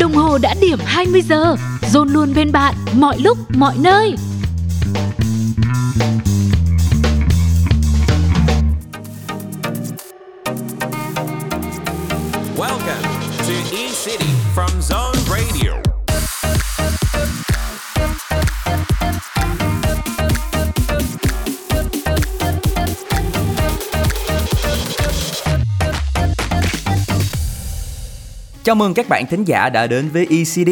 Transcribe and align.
Đồng 0.00 0.14
hồ 0.14 0.38
đã 0.38 0.54
điểm 0.60 0.78
20 0.84 1.22
giờ, 1.22 1.56
dồn 1.90 2.08
luôn 2.08 2.34
bên 2.34 2.52
bạn 2.52 2.74
mọi 2.94 3.18
lúc, 3.18 3.38
mọi 3.50 3.74
nơi. 3.78 4.14
Welcome 12.56 13.02
to 13.38 13.54
E-City 13.72 14.30
from 14.54 14.80
Zone 14.80 15.19
Chào 28.64 28.74
mừng 28.74 28.94
các 28.94 29.08
bạn 29.08 29.26
thính 29.26 29.44
giả 29.44 29.68
đã 29.68 29.86
đến 29.86 30.08
với 30.08 30.26
ECD. 30.30 30.70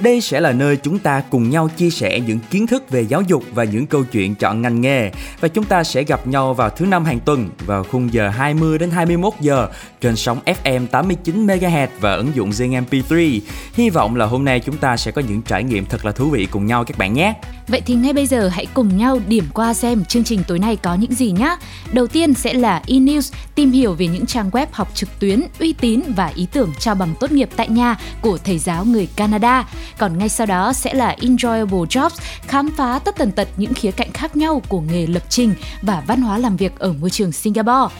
Đây 0.00 0.20
sẽ 0.20 0.40
là 0.40 0.52
nơi 0.52 0.76
chúng 0.76 0.98
ta 0.98 1.22
cùng 1.30 1.50
nhau 1.50 1.68
chia 1.76 1.90
sẻ 1.90 2.20
những 2.20 2.38
kiến 2.50 2.66
thức 2.66 2.90
về 2.90 3.02
giáo 3.02 3.22
dục 3.22 3.44
và 3.54 3.64
những 3.64 3.86
câu 3.86 4.04
chuyện 4.04 4.34
chọn 4.34 4.62
ngành 4.62 4.80
nghề. 4.80 5.10
Và 5.40 5.48
chúng 5.48 5.64
ta 5.64 5.84
sẽ 5.84 6.02
gặp 6.02 6.26
nhau 6.26 6.54
vào 6.54 6.70
thứ 6.70 6.86
năm 6.86 7.04
hàng 7.04 7.20
tuần 7.20 7.48
vào 7.66 7.84
khung 7.84 8.12
giờ 8.12 8.28
20 8.28 8.78
đến 8.78 8.90
21 8.90 9.32
giờ 9.40 9.68
trên 10.00 10.16
sóng 10.16 10.40
FM 10.64 10.86
89 10.86 11.46
MHz 11.46 11.86
và 12.00 12.14
ứng 12.14 12.34
dụng 12.34 12.50
Zing 12.50 12.84
MP3. 12.84 13.40
Hy 13.74 13.90
vọng 13.90 14.16
là 14.16 14.26
hôm 14.26 14.44
nay 14.44 14.60
chúng 14.60 14.76
ta 14.76 14.96
sẽ 14.96 15.10
có 15.10 15.22
những 15.28 15.42
trải 15.42 15.64
nghiệm 15.64 15.86
thật 15.86 16.04
là 16.04 16.12
thú 16.12 16.30
vị 16.30 16.48
cùng 16.50 16.66
nhau 16.66 16.84
các 16.84 16.98
bạn 16.98 17.14
nhé. 17.14 17.34
Vậy 17.68 17.82
thì 17.86 17.94
ngay 17.94 18.12
bây 18.12 18.26
giờ 18.26 18.48
hãy 18.48 18.66
cùng 18.74 18.96
nhau 18.96 19.20
điểm 19.26 19.44
qua 19.54 19.74
xem 19.74 20.04
chương 20.04 20.24
trình 20.24 20.42
tối 20.48 20.58
nay 20.58 20.76
có 20.76 20.94
những 20.94 21.14
gì 21.14 21.30
nhé. 21.30 21.56
Đầu 21.92 22.06
tiên 22.06 22.34
sẽ 22.34 22.54
là 22.54 22.82
E 22.86 22.96
News, 22.96 23.32
tìm 23.54 23.70
hiểu 23.70 23.94
về 23.94 24.06
những 24.06 24.26
trang 24.26 24.50
web 24.50 24.66
học 24.72 24.88
trực 24.94 25.08
tuyến 25.18 25.42
uy 25.60 25.72
tín 25.72 26.00
và 26.16 26.26
ý 26.34 26.46
tưởng 26.52 26.70
trao 26.78 26.94
bằng 26.94 27.14
tốt 27.22 27.32
nghiệp 27.32 27.48
tại 27.56 27.68
nhà 27.68 27.96
của 28.20 28.38
thầy 28.44 28.58
giáo 28.58 28.84
người 28.84 29.08
Canada. 29.16 29.68
Còn 29.98 30.18
ngay 30.18 30.28
sau 30.28 30.46
đó 30.46 30.72
sẽ 30.72 30.94
là 30.94 31.16
Enjoyable 31.20 31.86
Jobs, 31.86 32.20
khám 32.46 32.70
phá 32.76 32.98
tất 32.98 33.16
tần 33.16 33.32
tật 33.32 33.48
những 33.56 33.74
khía 33.74 33.90
cạnh 33.90 34.12
khác 34.12 34.36
nhau 34.36 34.62
của 34.68 34.80
nghề 34.80 35.06
lập 35.06 35.22
trình 35.28 35.54
và 35.82 36.02
văn 36.06 36.22
hóa 36.22 36.38
làm 36.38 36.56
việc 36.56 36.78
ở 36.78 36.92
môi 36.92 37.10
trường 37.10 37.32
Singapore. 37.32 37.94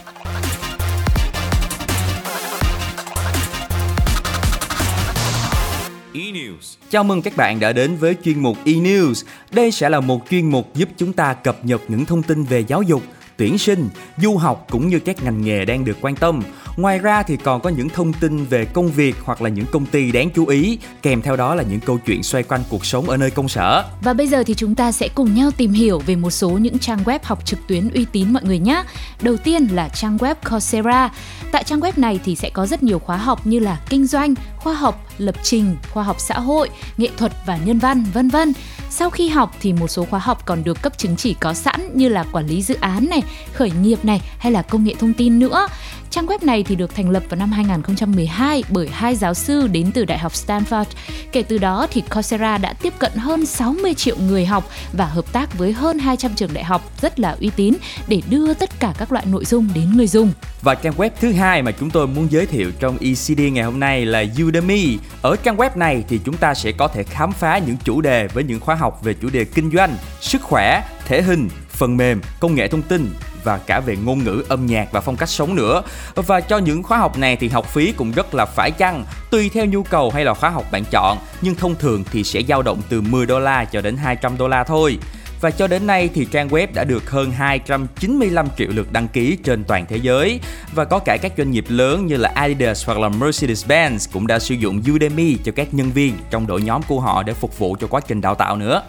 E-News. 6.13 6.75
Chào 6.89 7.03
mừng 7.03 7.21
các 7.21 7.37
bạn 7.37 7.59
đã 7.59 7.71
đến 7.71 7.95
với 7.95 8.15
chuyên 8.23 8.39
mục 8.39 8.57
E-News. 8.65 9.23
Đây 9.51 9.71
sẽ 9.71 9.89
là 9.89 9.99
một 9.99 10.21
chuyên 10.29 10.51
mục 10.51 10.75
giúp 10.75 10.89
chúng 10.97 11.13
ta 11.13 11.33
cập 11.33 11.65
nhật 11.65 11.81
những 11.87 12.05
thông 12.05 12.23
tin 12.23 12.43
về 12.43 12.63
giáo 12.67 12.81
dục, 12.81 13.03
tuyển 13.37 13.57
sinh, 13.57 13.89
du 14.17 14.37
học 14.37 14.67
cũng 14.69 14.87
như 14.87 14.99
các 14.99 15.23
ngành 15.23 15.41
nghề 15.41 15.65
đang 15.65 15.85
được 15.85 15.97
quan 16.01 16.15
tâm. 16.15 16.41
Ngoài 16.77 16.99
ra 16.99 17.23
thì 17.23 17.37
còn 17.37 17.61
có 17.61 17.69
những 17.69 17.89
thông 17.89 18.13
tin 18.13 18.45
về 18.45 18.65
công 18.65 18.91
việc 18.91 19.15
hoặc 19.23 19.41
là 19.41 19.49
những 19.49 19.65
công 19.71 19.85
ty 19.85 20.11
đáng 20.11 20.29
chú 20.29 20.45
ý, 20.45 20.77
kèm 21.01 21.21
theo 21.21 21.35
đó 21.35 21.55
là 21.55 21.63
những 21.63 21.79
câu 21.79 21.97
chuyện 22.05 22.23
xoay 22.23 22.43
quanh 22.43 22.63
cuộc 22.69 22.85
sống 22.85 23.09
ở 23.09 23.17
nơi 23.17 23.31
công 23.31 23.49
sở. 23.49 23.83
Và 24.01 24.13
bây 24.13 24.27
giờ 24.27 24.43
thì 24.43 24.53
chúng 24.53 24.75
ta 24.75 24.91
sẽ 24.91 25.09
cùng 25.15 25.35
nhau 25.35 25.51
tìm 25.51 25.71
hiểu 25.71 25.99
về 25.99 26.15
một 26.15 26.31
số 26.31 26.49
những 26.49 26.79
trang 26.79 27.03
web 27.03 27.19
học 27.23 27.45
trực 27.45 27.59
tuyến 27.67 27.89
uy 27.89 28.05
tín 28.11 28.33
mọi 28.33 28.43
người 28.43 28.59
nhé. 28.59 28.83
Đầu 29.21 29.37
tiên 29.37 29.67
là 29.71 29.89
trang 29.89 30.17
web 30.17 30.35
Coursera. 30.49 31.09
Tại 31.51 31.63
trang 31.63 31.79
web 31.79 31.91
này 31.95 32.19
thì 32.25 32.35
sẽ 32.35 32.49
có 32.49 32.65
rất 32.65 32.83
nhiều 32.83 32.99
khóa 32.99 33.17
học 33.17 33.47
như 33.47 33.59
là 33.59 33.79
kinh 33.89 34.07
doanh, 34.07 34.33
khoa 34.63 34.73
học, 34.73 35.05
lập 35.17 35.35
trình, 35.43 35.75
khoa 35.91 36.03
học 36.03 36.15
xã 36.19 36.39
hội, 36.39 36.69
nghệ 36.97 37.09
thuật 37.17 37.31
và 37.45 37.57
nhân 37.57 37.79
văn, 37.79 38.05
vân 38.13 38.29
vân. 38.29 38.53
Sau 38.89 39.09
khi 39.09 39.29
học 39.29 39.55
thì 39.61 39.73
một 39.73 39.87
số 39.87 40.05
khóa 40.05 40.19
học 40.19 40.45
còn 40.45 40.63
được 40.63 40.81
cấp 40.81 40.97
chứng 40.97 41.15
chỉ 41.15 41.33
có 41.33 41.53
sẵn 41.53 41.89
như 41.93 42.09
là 42.09 42.25
quản 42.31 42.47
lý 42.47 42.61
dự 42.61 42.75
án 42.79 43.07
này, 43.09 43.21
khởi 43.53 43.71
nghiệp 43.71 44.05
này 44.05 44.21
hay 44.37 44.51
là 44.51 44.61
công 44.61 44.83
nghệ 44.83 44.93
thông 44.99 45.13
tin 45.13 45.39
nữa. 45.39 45.67
Trang 46.13 46.27
web 46.27 46.37
này 46.41 46.63
thì 46.63 46.75
được 46.75 46.95
thành 46.95 47.09
lập 47.09 47.23
vào 47.29 47.39
năm 47.39 47.51
2012 47.51 48.63
bởi 48.69 48.87
hai 48.87 49.15
giáo 49.15 49.33
sư 49.33 49.67
đến 49.67 49.91
từ 49.93 50.05
Đại 50.05 50.17
học 50.17 50.31
Stanford. 50.31 50.85
Kể 51.31 51.43
từ 51.43 51.57
đó 51.57 51.87
thì 51.91 52.01
Coursera 52.13 52.57
đã 52.57 52.73
tiếp 52.73 52.93
cận 52.99 53.11
hơn 53.15 53.45
60 53.45 53.93
triệu 53.93 54.15
người 54.17 54.45
học 54.45 54.69
và 54.97 55.05
hợp 55.05 55.33
tác 55.33 55.57
với 55.57 55.73
hơn 55.73 55.99
200 55.99 56.35
trường 56.35 56.53
đại 56.53 56.63
học 56.63 57.01
rất 57.01 57.19
là 57.19 57.35
uy 57.39 57.51
tín 57.55 57.73
để 58.07 58.21
đưa 58.29 58.53
tất 58.53 58.79
cả 58.79 58.93
các 58.97 59.11
loại 59.11 59.25
nội 59.25 59.45
dung 59.45 59.69
đến 59.75 59.97
người 59.97 60.07
dùng. 60.07 60.31
Và 60.61 60.75
trang 60.75 60.93
web 60.97 61.09
thứ 61.19 61.31
hai 61.31 61.61
mà 61.61 61.71
chúng 61.71 61.89
tôi 61.89 62.07
muốn 62.07 62.27
giới 62.31 62.45
thiệu 62.45 62.71
trong 62.79 62.97
ECD 62.97 63.39
ngày 63.53 63.63
hôm 63.63 63.79
nay 63.79 64.05
là 64.05 64.23
Udemy. 64.43 64.97
Ở 65.21 65.35
trang 65.43 65.57
web 65.57 65.69
này 65.75 66.03
thì 66.09 66.19
chúng 66.25 66.37
ta 66.37 66.53
sẽ 66.53 66.71
có 66.71 66.87
thể 66.87 67.03
khám 67.03 67.31
phá 67.31 67.57
những 67.57 67.77
chủ 67.83 68.01
đề 68.01 68.27
với 68.27 68.43
những 68.43 68.59
khóa 68.59 68.75
học 68.75 69.03
về 69.03 69.13
chủ 69.21 69.29
đề 69.29 69.45
kinh 69.45 69.71
doanh, 69.71 69.95
sức 70.21 70.41
khỏe, 70.41 70.81
thể 71.05 71.21
hình, 71.21 71.49
phần 71.69 71.97
mềm, 71.97 72.21
công 72.39 72.55
nghệ 72.55 72.67
thông 72.67 72.81
tin 72.81 73.09
và 73.43 73.57
cả 73.57 73.79
về 73.79 73.95
ngôn 73.95 74.23
ngữ, 74.23 74.43
âm 74.49 74.65
nhạc 74.65 74.91
và 74.91 75.01
phong 75.01 75.15
cách 75.15 75.29
sống 75.29 75.55
nữa. 75.55 75.81
Và 76.15 76.41
cho 76.41 76.57
những 76.57 76.83
khóa 76.83 76.97
học 76.97 77.17
này 77.17 77.35
thì 77.35 77.49
học 77.49 77.73
phí 77.73 77.91
cũng 77.91 78.11
rất 78.11 78.35
là 78.35 78.45
phải 78.45 78.71
chăng, 78.71 79.05
tùy 79.31 79.49
theo 79.53 79.65
nhu 79.65 79.83
cầu 79.83 80.11
hay 80.11 80.25
là 80.25 80.33
khóa 80.33 80.49
học 80.49 80.65
bạn 80.71 80.83
chọn, 80.91 81.17
nhưng 81.41 81.55
thông 81.55 81.75
thường 81.75 82.03
thì 82.11 82.23
sẽ 82.23 82.41
dao 82.47 82.61
động 82.61 82.81
từ 82.89 83.01
10 83.01 83.25
đô 83.25 83.39
la 83.39 83.65
cho 83.65 83.81
đến 83.81 83.97
200 83.97 84.37
đô 84.37 84.47
la 84.47 84.63
thôi. 84.63 84.97
Và 85.41 85.51
cho 85.51 85.67
đến 85.67 85.87
nay 85.87 86.09
thì 86.13 86.25
trang 86.25 86.47
web 86.47 86.67
đã 86.73 86.83
được 86.83 87.11
hơn 87.11 87.31
295 87.31 88.47
triệu 88.57 88.67
lượt 88.71 88.91
đăng 88.91 89.07
ký 89.07 89.37
trên 89.43 89.63
toàn 89.63 89.85
thế 89.89 89.97
giới 89.97 90.39
và 90.75 90.85
có 90.85 90.99
cả 90.99 91.17
các 91.21 91.33
doanh 91.37 91.51
nghiệp 91.51 91.65
lớn 91.67 92.05
như 92.05 92.17
là 92.17 92.31
Adidas 92.35 92.85
hoặc 92.85 92.99
là 92.99 93.09
Mercedes-Benz 93.09 93.97
cũng 94.13 94.27
đã 94.27 94.39
sử 94.39 94.55
dụng 94.55 94.81
Udemy 94.93 95.37
cho 95.43 95.51
các 95.55 95.73
nhân 95.73 95.91
viên 95.91 96.17
trong 96.29 96.47
đội 96.47 96.61
nhóm 96.61 96.81
của 96.87 96.99
họ 96.99 97.23
để 97.23 97.33
phục 97.33 97.59
vụ 97.59 97.75
cho 97.79 97.87
quá 97.87 98.01
trình 98.07 98.21
đào 98.21 98.35
tạo 98.35 98.55
nữa. 98.55 98.81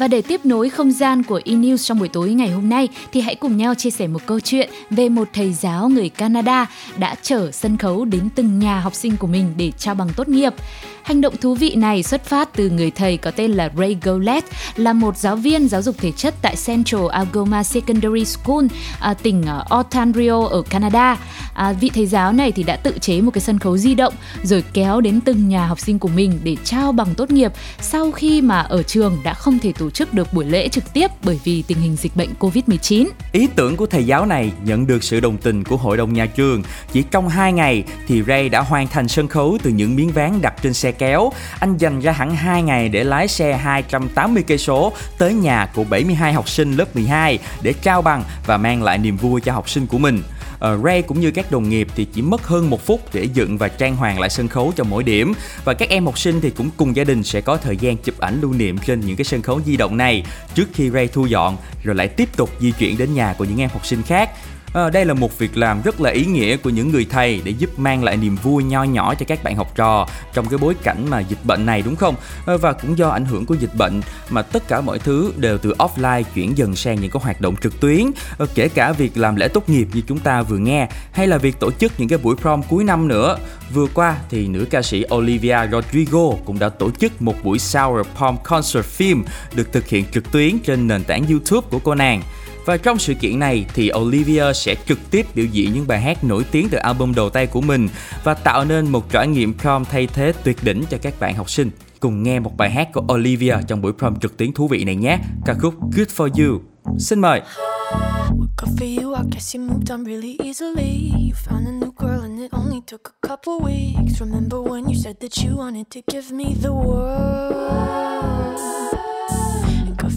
Và 0.00 0.08
để 0.08 0.22
tiếp 0.22 0.46
nối 0.46 0.68
không 0.68 0.92
gian 0.92 1.22
của 1.22 1.40
eNews 1.44 1.76
trong 1.76 1.98
buổi 1.98 2.08
tối 2.08 2.30
ngày 2.30 2.50
hôm 2.50 2.68
nay, 2.68 2.88
thì 3.12 3.20
hãy 3.20 3.34
cùng 3.34 3.56
nhau 3.56 3.74
chia 3.74 3.90
sẻ 3.90 4.06
một 4.06 4.26
câu 4.26 4.40
chuyện 4.40 4.70
về 4.90 5.08
một 5.08 5.28
thầy 5.32 5.52
giáo 5.52 5.88
người 5.88 6.08
Canada 6.08 6.66
đã 6.98 7.14
chở 7.22 7.50
sân 7.50 7.76
khấu 7.76 8.04
đến 8.04 8.28
từng 8.34 8.58
nhà 8.58 8.80
học 8.80 8.94
sinh 8.94 9.16
của 9.16 9.26
mình 9.26 9.54
để 9.56 9.72
trao 9.78 9.94
bằng 9.94 10.08
tốt 10.16 10.28
nghiệp. 10.28 10.54
Hành 11.02 11.20
động 11.20 11.36
thú 11.36 11.54
vị 11.54 11.74
này 11.74 12.02
xuất 12.02 12.24
phát 12.24 12.48
từ 12.56 12.70
người 12.70 12.90
thầy 12.90 13.16
có 13.16 13.30
tên 13.30 13.50
là 13.50 13.70
Ray 13.78 13.96
Golet, 14.02 14.44
là 14.76 14.92
một 14.92 15.16
giáo 15.16 15.36
viên 15.36 15.68
giáo 15.68 15.82
dục 15.82 15.96
thể 15.98 16.12
chất 16.12 16.34
tại 16.42 16.56
Central 16.66 17.08
Algoma 17.10 17.62
Secondary 17.62 18.24
School, 18.24 18.66
à, 19.00 19.14
tỉnh 19.14 19.42
à, 19.42 19.64
Ontario 19.68 20.44
ở 20.44 20.62
Canada. 20.62 21.16
À, 21.54 21.72
vị 21.72 21.90
thầy 21.94 22.06
giáo 22.06 22.32
này 22.32 22.52
thì 22.52 22.62
đã 22.62 22.76
tự 22.76 22.98
chế 23.00 23.20
một 23.20 23.30
cái 23.30 23.40
sân 23.40 23.58
khấu 23.58 23.76
di 23.76 23.94
động 23.94 24.14
rồi 24.42 24.64
kéo 24.72 25.00
đến 25.00 25.20
từng 25.20 25.48
nhà 25.48 25.66
học 25.66 25.80
sinh 25.80 25.98
của 25.98 26.08
mình 26.08 26.40
để 26.42 26.56
trao 26.64 26.92
bằng 26.92 27.14
tốt 27.14 27.30
nghiệp 27.30 27.52
sau 27.80 28.10
khi 28.10 28.40
mà 28.40 28.60
ở 28.60 28.82
trường 28.82 29.18
đã 29.24 29.34
không 29.34 29.58
thể 29.58 29.72
tổ 29.72 29.90
chức 29.90 30.14
được 30.14 30.32
buổi 30.32 30.44
lễ 30.44 30.68
trực 30.68 30.92
tiếp 30.92 31.10
bởi 31.24 31.40
vì 31.44 31.62
tình 31.62 31.78
hình 31.78 31.96
dịch 31.96 32.16
bệnh 32.16 32.28
Covid-19. 32.40 33.06
Ý 33.32 33.48
tưởng 33.56 33.76
của 33.76 33.86
thầy 33.86 34.04
giáo 34.04 34.26
này 34.26 34.52
nhận 34.64 34.86
được 34.86 35.04
sự 35.04 35.20
đồng 35.20 35.38
tình 35.38 35.64
của 35.64 35.76
hội 35.76 35.96
đồng 35.96 36.12
nhà 36.12 36.26
trường. 36.26 36.62
Chỉ 36.92 37.02
trong 37.10 37.28
2 37.28 37.52
ngày 37.52 37.84
thì 38.06 38.22
Ray 38.22 38.48
đã 38.48 38.60
hoàn 38.60 38.86
thành 38.86 39.08
sân 39.08 39.28
khấu 39.28 39.58
từ 39.62 39.70
những 39.70 39.96
miếng 39.96 40.12
ván 40.12 40.40
đặt 40.42 40.54
trên 40.62 40.74
xe 40.74 40.89
kéo. 40.92 41.32
Anh 41.60 41.76
dành 41.76 42.00
ra 42.00 42.12
hẳn 42.12 42.36
2 42.36 42.62
ngày 42.62 42.88
để 42.88 43.04
lái 43.04 43.28
xe 43.28 43.56
280 43.56 44.44
cây 44.46 44.58
số 44.58 44.92
tới 45.18 45.34
nhà 45.34 45.68
của 45.74 45.84
72 45.84 46.32
học 46.32 46.48
sinh 46.48 46.72
lớp 46.72 46.94
12 46.94 47.38
để 47.62 47.72
trao 47.82 48.02
bằng 48.02 48.24
và 48.46 48.56
mang 48.56 48.82
lại 48.82 48.98
niềm 48.98 49.16
vui 49.16 49.40
cho 49.40 49.52
học 49.52 49.68
sinh 49.68 49.86
của 49.86 49.98
mình. 49.98 50.22
Uh, 50.72 50.84
Ray 50.84 51.02
cũng 51.02 51.20
như 51.20 51.30
các 51.30 51.52
đồng 51.52 51.68
nghiệp 51.68 51.88
thì 51.96 52.04
chỉ 52.04 52.22
mất 52.22 52.46
hơn 52.46 52.70
một 52.70 52.86
phút 52.86 53.00
để 53.12 53.24
dựng 53.24 53.58
và 53.58 53.68
trang 53.68 53.96
hoàng 53.96 54.20
lại 54.20 54.30
sân 54.30 54.48
khấu 54.48 54.72
cho 54.76 54.84
mỗi 54.84 55.04
điểm 55.04 55.32
và 55.64 55.74
các 55.74 55.88
em 55.88 56.06
học 56.06 56.18
sinh 56.18 56.40
thì 56.40 56.50
cũng 56.50 56.70
cùng 56.76 56.96
gia 56.96 57.04
đình 57.04 57.22
sẽ 57.22 57.40
có 57.40 57.56
thời 57.56 57.76
gian 57.76 57.96
chụp 57.96 58.18
ảnh 58.18 58.40
lưu 58.40 58.52
niệm 58.52 58.78
trên 58.78 59.00
những 59.00 59.16
cái 59.16 59.24
sân 59.24 59.42
khấu 59.42 59.60
di 59.66 59.76
động 59.76 59.96
này 59.96 60.24
trước 60.54 60.68
khi 60.74 60.90
Ray 60.90 61.08
thu 61.08 61.26
dọn 61.26 61.56
rồi 61.82 61.94
lại 61.94 62.08
tiếp 62.08 62.36
tục 62.36 62.50
di 62.60 62.72
chuyển 62.72 62.98
đến 62.98 63.14
nhà 63.14 63.34
của 63.38 63.44
những 63.44 63.60
em 63.60 63.70
học 63.70 63.86
sinh 63.86 64.02
khác 64.02 64.30
À, 64.74 64.90
đây 64.90 65.04
là 65.04 65.14
một 65.14 65.38
việc 65.38 65.56
làm 65.56 65.82
rất 65.82 66.00
là 66.00 66.10
ý 66.10 66.24
nghĩa 66.24 66.56
của 66.56 66.70
những 66.70 66.92
người 66.92 67.06
thầy 67.10 67.42
để 67.44 67.50
giúp 67.50 67.78
mang 67.78 68.04
lại 68.04 68.16
niềm 68.16 68.36
vui 68.42 68.64
nho 68.64 68.82
nhỏ 68.82 69.14
cho 69.14 69.26
các 69.28 69.44
bạn 69.44 69.56
học 69.56 69.72
trò 69.76 70.08
trong 70.34 70.48
cái 70.48 70.58
bối 70.58 70.74
cảnh 70.82 71.06
mà 71.10 71.20
dịch 71.20 71.44
bệnh 71.44 71.66
này 71.66 71.82
đúng 71.82 71.96
không? 71.96 72.14
À, 72.46 72.56
và 72.56 72.72
cũng 72.72 72.98
do 72.98 73.08
ảnh 73.08 73.24
hưởng 73.24 73.46
của 73.46 73.54
dịch 73.54 73.74
bệnh 73.74 74.00
mà 74.30 74.42
tất 74.42 74.68
cả 74.68 74.80
mọi 74.80 74.98
thứ 74.98 75.32
đều 75.36 75.58
từ 75.58 75.74
offline 75.78 76.22
chuyển 76.34 76.58
dần 76.58 76.76
sang 76.76 77.00
những 77.00 77.10
cái 77.10 77.20
hoạt 77.24 77.40
động 77.40 77.54
trực 77.62 77.80
tuyến, 77.80 78.10
à, 78.38 78.46
kể 78.54 78.68
cả 78.68 78.92
việc 78.92 79.16
làm 79.16 79.36
lễ 79.36 79.48
tốt 79.48 79.68
nghiệp 79.68 79.88
như 79.92 80.02
chúng 80.06 80.18
ta 80.18 80.42
vừa 80.42 80.58
nghe 80.58 80.88
hay 81.12 81.26
là 81.26 81.38
việc 81.38 81.60
tổ 81.60 81.70
chức 81.70 81.92
những 81.98 82.08
cái 82.08 82.18
buổi 82.18 82.36
prom 82.36 82.62
cuối 82.62 82.84
năm 82.84 83.08
nữa. 83.08 83.38
Vừa 83.74 83.86
qua 83.94 84.16
thì 84.30 84.48
nữ 84.48 84.66
ca 84.70 84.82
sĩ 84.82 85.04
Olivia 85.14 85.58
Rodrigo 85.72 86.30
cũng 86.44 86.58
đã 86.58 86.68
tổ 86.68 86.90
chức 86.90 87.22
một 87.22 87.34
buổi 87.44 87.58
Sour 87.58 88.06
Prom 88.16 88.36
Concert 88.44 88.86
Film 88.98 89.22
được 89.54 89.72
thực 89.72 89.88
hiện 89.88 90.04
trực 90.12 90.32
tuyến 90.32 90.58
trên 90.58 90.88
nền 90.88 91.04
tảng 91.04 91.26
YouTube 91.26 91.66
của 91.70 91.78
cô 91.78 91.94
nàng. 91.94 92.22
Và 92.64 92.76
trong 92.76 92.98
sự 92.98 93.14
kiện 93.14 93.38
này 93.38 93.66
thì 93.74 93.90
Olivia 93.98 94.52
sẽ 94.54 94.74
trực 94.86 94.98
tiếp 95.10 95.26
biểu 95.34 95.46
diễn 95.46 95.72
những 95.72 95.86
bài 95.86 96.00
hát 96.00 96.24
nổi 96.24 96.44
tiếng 96.50 96.68
từ 96.68 96.78
album 96.78 97.14
đầu 97.14 97.30
tay 97.30 97.46
của 97.46 97.60
mình 97.60 97.88
và 98.24 98.34
tạo 98.34 98.64
nên 98.64 98.88
một 98.92 99.10
trải 99.10 99.28
nghiệm 99.28 99.58
prom 99.58 99.84
thay 99.84 100.06
thế 100.06 100.32
tuyệt 100.44 100.56
đỉnh 100.62 100.84
cho 100.90 100.98
các 101.02 101.14
bạn 101.20 101.34
học 101.34 101.50
sinh. 101.50 101.70
Cùng 102.00 102.22
nghe 102.22 102.40
một 102.40 102.56
bài 102.56 102.70
hát 102.70 102.88
của 102.92 103.02
Olivia 103.12 103.56
trong 103.68 103.82
buổi 103.82 103.92
prom 103.98 104.20
trực 104.20 104.36
tuyến 104.36 104.52
thú 104.52 104.68
vị 104.68 104.84
này 104.84 104.96
nhé. 104.96 105.18
Ca 105.44 105.54
khúc 105.54 105.74
Good 105.96 106.08
For 106.16 106.28
You. 106.44 106.60
Xin 106.98 107.20
mời. 107.20 107.40
Good 108.56 108.78
for 108.78 109.02
you, 109.02 109.14
I 109.14 109.22
guess 109.32 109.56
you 109.56 109.62
moved 109.62 109.90
on 109.90 110.04
really 110.04 110.36
easily. 110.38 111.12
You 111.12 111.34
found 111.46 111.66
a 111.66 111.72
new 111.72 111.92
girl 111.98 112.22
and 112.22 112.40
it 112.40 112.52
only 112.52 112.80
took 112.86 113.00
a 113.04 113.28
couple 113.28 113.54
weeks. 113.54 114.20
Remember 114.20 114.58
when 114.58 114.84
you 114.84 114.94
said 114.94 115.16
that 115.20 115.44
you 115.44 115.56
wanted 115.56 115.86
to 115.90 116.00
give 116.12 116.30
me 116.32 116.54
the 116.62 116.70
world? 116.70 118.39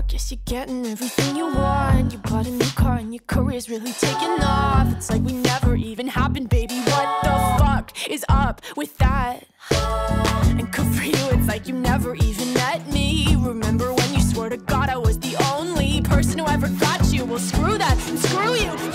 I 0.00 0.02
guess 0.04 0.30
you're 0.32 0.40
getting 0.46 0.86
everything 0.86 1.36
you 1.36 1.44
want. 1.44 2.10
You 2.10 2.18
bought 2.20 2.46
a 2.46 2.50
new 2.50 2.70
car 2.70 2.96
and 2.96 3.12
your 3.12 3.22
career's 3.26 3.68
really 3.68 3.92
taking 3.92 4.42
off. 4.42 4.90
It's 4.96 5.10
like 5.10 5.20
we 5.20 5.34
never 5.34 5.76
even 5.76 6.08
happened, 6.08 6.48
baby. 6.48 6.76
What 6.76 7.22
the 7.22 7.62
fuck 7.62 8.08
is 8.08 8.24
up 8.30 8.62
with 8.78 8.96
that? 8.96 9.44
And 9.70 10.72
good 10.72 10.86
for 10.94 11.04
you, 11.04 11.38
it's 11.38 11.46
like 11.46 11.68
you 11.68 11.74
never 11.74 12.14
even 12.14 12.54
met 12.54 12.90
me. 12.90 13.36
Remember 13.40 13.92
when 13.92 14.14
you 14.14 14.22
swore 14.22 14.48
to 14.48 14.56
God 14.56 14.88
I 14.88 14.96
was 14.96 15.18
the 15.18 15.36
only 15.52 16.00
person 16.00 16.38
who 16.38 16.46
ever 16.46 16.70
got 16.80 17.12
you? 17.12 17.26
Well, 17.26 17.38
screw 17.38 17.76
that 17.76 17.98
screw 17.98 18.54
you. 18.54 18.89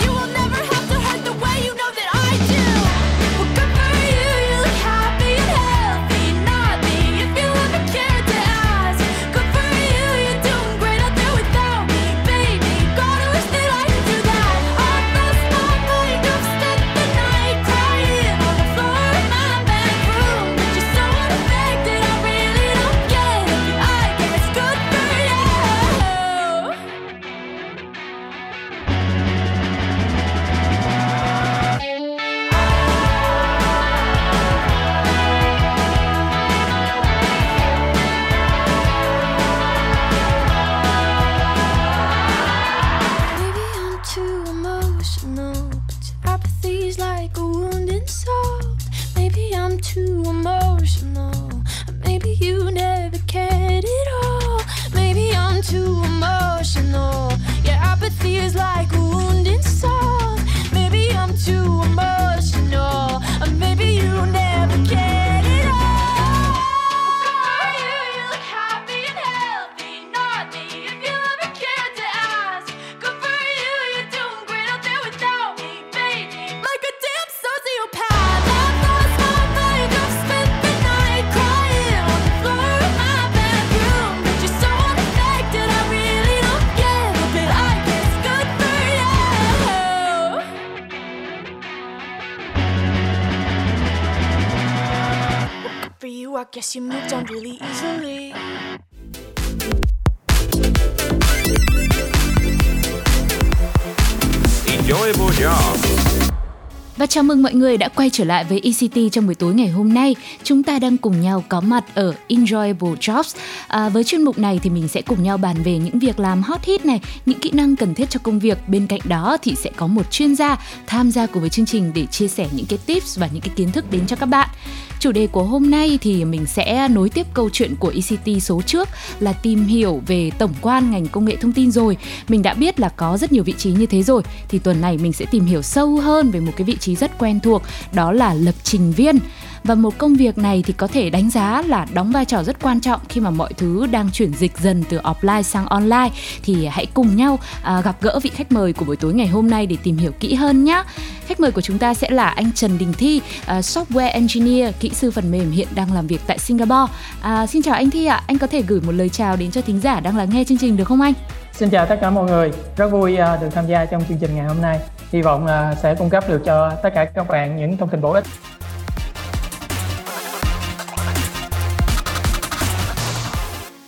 I 96.37 96.43
guess 96.51 96.75
you 96.75 96.83
moved 96.83 97.13
on 97.13 97.25
really 97.29 97.57
easily. 97.61 98.33
Enjoyable 104.67 105.31
job. 105.39 105.77
Và 106.97 107.05
chào 107.05 107.23
mừng 107.23 107.43
mọi 107.43 107.53
người 107.53 107.77
đã 107.77 107.89
quay 107.89 108.09
trở 108.09 108.23
lại 108.23 108.43
với 108.43 108.61
ECT 108.63 109.13
trong 109.13 109.25
buổi 109.25 109.35
tối 109.35 109.53
ngày 109.53 109.67
hôm 109.67 109.93
nay. 109.93 110.15
Chúng 110.43 110.63
ta 110.63 110.79
đang 110.79 110.97
cùng 110.97 111.21
nhau 111.21 111.43
có 111.49 111.61
mặt 111.61 111.95
ở 111.95 112.13
Enjoyable 112.27 112.95
Jobs. 112.95 113.35
À, 113.67 113.89
với 113.89 114.03
chuyên 114.03 114.21
mục 114.21 114.37
này 114.37 114.59
thì 114.63 114.69
mình 114.69 114.87
sẽ 114.87 115.01
cùng 115.01 115.23
nhau 115.23 115.37
bàn 115.37 115.55
về 115.63 115.77
những 115.77 115.99
việc 115.99 116.19
làm 116.19 116.43
hot 116.43 116.63
hit 116.63 116.85
này, 116.85 117.01
những 117.25 117.39
kỹ 117.39 117.51
năng 117.53 117.75
cần 117.75 117.95
thiết 117.95 118.09
cho 118.09 118.19
công 118.23 118.39
việc. 118.39 118.57
Bên 118.67 118.87
cạnh 118.87 118.99
đó 119.03 119.37
thì 119.41 119.55
sẽ 119.55 119.71
có 119.75 119.87
một 119.87 120.11
chuyên 120.11 120.35
gia 120.35 120.57
tham 120.87 121.11
gia 121.11 121.25
cùng 121.25 121.41
với 121.41 121.49
chương 121.49 121.65
trình 121.65 121.91
để 121.95 122.05
chia 122.05 122.27
sẻ 122.27 122.47
những 122.51 122.65
cái 122.65 122.79
tips 122.85 123.19
và 123.19 123.29
những 123.31 123.41
cái 123.41 123.53
kiến 123.55 123.71
thức 123.71 123.91
đến 123.91 124.07
cho 124.07 124.15
các 124.15 124.25
bạn. 124.25 124.49
Chủ 124.99 125.11
đề 125.11 125.27
của 125.27 125.43
hôm 125.43 125.69
nay 125.69 125.99
thì 126.01 126.25
mình 126.25 126.45
sẽ 126.45 126.87
nối 126.87 127.09
tiếp 127.09 127.27
câu 127.33 127.49
chuyện 127.53 127.75
của 127.75 127.87
ICT 127.87 128.43
số 128.43 128.61
trước 128.61 128.89
là 129.19 129.33
tìm 129.33 129.65
hiểu 129.65 130.01
về 130.07 130.31
tổng 130.37 130.53
quan 130.61 130.91
ngành 130.91 131.07
công 131.07 131.25
nghệ 131.25 131.35
thông 131.35 131.51
tin 131.51 131.71
rồi. 131.71 131.97
Mình 132.27 132.41
đã 132.41 132.53
biết 132.53 132.79
là 132.79 132.89
có 132.89 133.17
rất 133.17 133.31
nhiều 133.31 133.43
vị 133.43 133.53
trí 133.57 133.71
như 133.71 133.85
thế 133.85 134.03
rồi, 134.03 134.21
thì 134.49 134.59
tuần 134.59 134.81
này 134.81 134.97
mình 134.97 135.13
sẽ 135.13 135.25
tìm 135.31 135.45
hiểu 135.45 135.61
sâu 135.61 135.97
hơn 135.97 136.31
về 136.31 136.39
một 136.39 136.51
cái 136.57 136.65
vị 136.65 136.77
trí 136.79 136.95
rất 136.95 137.17
quen 137.19 137.39
thuộc, 137.39 137.61
đó 137.93 138.11
là 138.11 138.33
lập 138.33 138.55
trình 138.63 138.91
viên. 138.91 139.19
Và 139.65 139.75
một 139.75 139.97
công 139.97 140.15
việc 140.15 140.37
này 140.37 140.63
thì 140.65 140.73
có 140.73 140.87
thể 140.87 141.09
đánh 141.09 141.29
giá 141.29 141.63
là 141.67 141.85
đóng 141.93 142.11
vai 142.11 142.25
trò 142.25 142.43
rất 142.43 142.63
quan 142.63 142.79
trọng 142.79 142.99
khi 143.09 143.21
mà 143.21 143.29
mọi 143.29 143.53
thứ 143.53 143.87
đang 143.91 144.11
chuyển 144.11 144.33
dịch 144.33 144.57
dần 144.57 144.83
từ 144.89 144.97
offline 144.97 145.41
sang 145.41 145.65
online 145.65 146.09
thì 146.43 146.65
hãy 146.65 146.85
cùng 146.93 147.15
nhau 147.15 147.39
à, 147.63 147.81
gặp 147.81 147.95
gỡ 148.01 148.19
vị 148.23 148.29
khách 148.29 148.51
mời 148.51 148.73
của 148.73 148.85
buổi 148.85 148.95
tối 148.95 149.13
ngày 149.13 149.27
hôm 149.27 149.49
nay 149.49 149.65
để 149.65 149.77
tìm 149.83 149.97
hiểu 149.97 150.11
kỹ 150.19 150.33
hơn 150.33 150.63
nhé. 150.63 150.83
Khách 151.25 151.39
mời 151.39 151.51
của 151.51 151.61
chúng 151.61 151.77
ta 151.77 151.93
sẽ 151.93 152.09
là 152.09 152.27
anh 152.27 152.51
Trần 152.51 152.77
Đình 152.77 152.93
Thi, 152.93 153.21
à, 153.45 153.59
software 153.59 154.11
engineer, 154.11 154.75
kỹ 154.79 154.91
sư 154.93 155.11
phần 155.11 155.31
mềm 155.31 155.51
hiện 155.51 155.67
đang 155.75 155.93
làm 155.93 156.07
việc 156.07 156.21
tại 156.27 156.39
Singapore. 156.39 156.93
À, 157.21 157.47
xin 157.47 157.61
chào 157.61 157.73
anh 157.73 157.89
Thi 157.89 158.05
ạ, 158.05 158.23
anh 158.27 158.37
có 158.37 158.47
thể 158.47 158.61
gửi 158.61 158.81
một 158.81 158.91
lời 158.91 159.09
chào 159.09 159.35
đến 159.35 159.51
cho 159.51 159.61
thính 159.61 159.79
giả 159.79 159.99
đang 159.99 160.17
lắng 160.17 160.29
nghe 160.33 160.43
chương 160.43 160.57
trình 160.57 160.77
được 160.77 160.85
không 160.85 161.01
anh? 161.01 161.13
Xin 161.53 161.69
chào 161.69 161.85
tất 161.85 161.95
cả 162.01 162.09
mọi 162.09 162.25
người, 162.25 162.51
rất 162.77 162.87
vui 162.87 163.15
à, 163.15 163.37
được 163.41 163.49
tham 163.51 163.67
gia 163.67 163.85
trong 163.85 164.03
chương 164.09 164.17
trình 164.17 164.35
ngày 164.35 164.45
hôm 164.45 164.61
nay. 164.61 164.79
Hy 165.11 165.21
vọng 165.21 165.47
à, 165.47 165.75
sẽ 165.83 165.95
cung 165.95 166.09
cấp 166.09 166.23
được 166.29 166.41
cho 166.45 166.71
tất 166.83 166.89
cả 166.95 167.05
các 167.05 167.27
bạn 167.27 167.57
những 167.57 167.77
thông 167.77 167.89
tin 167.89 168.01
bổ 168.01 168.11
ích. 168.11 168.25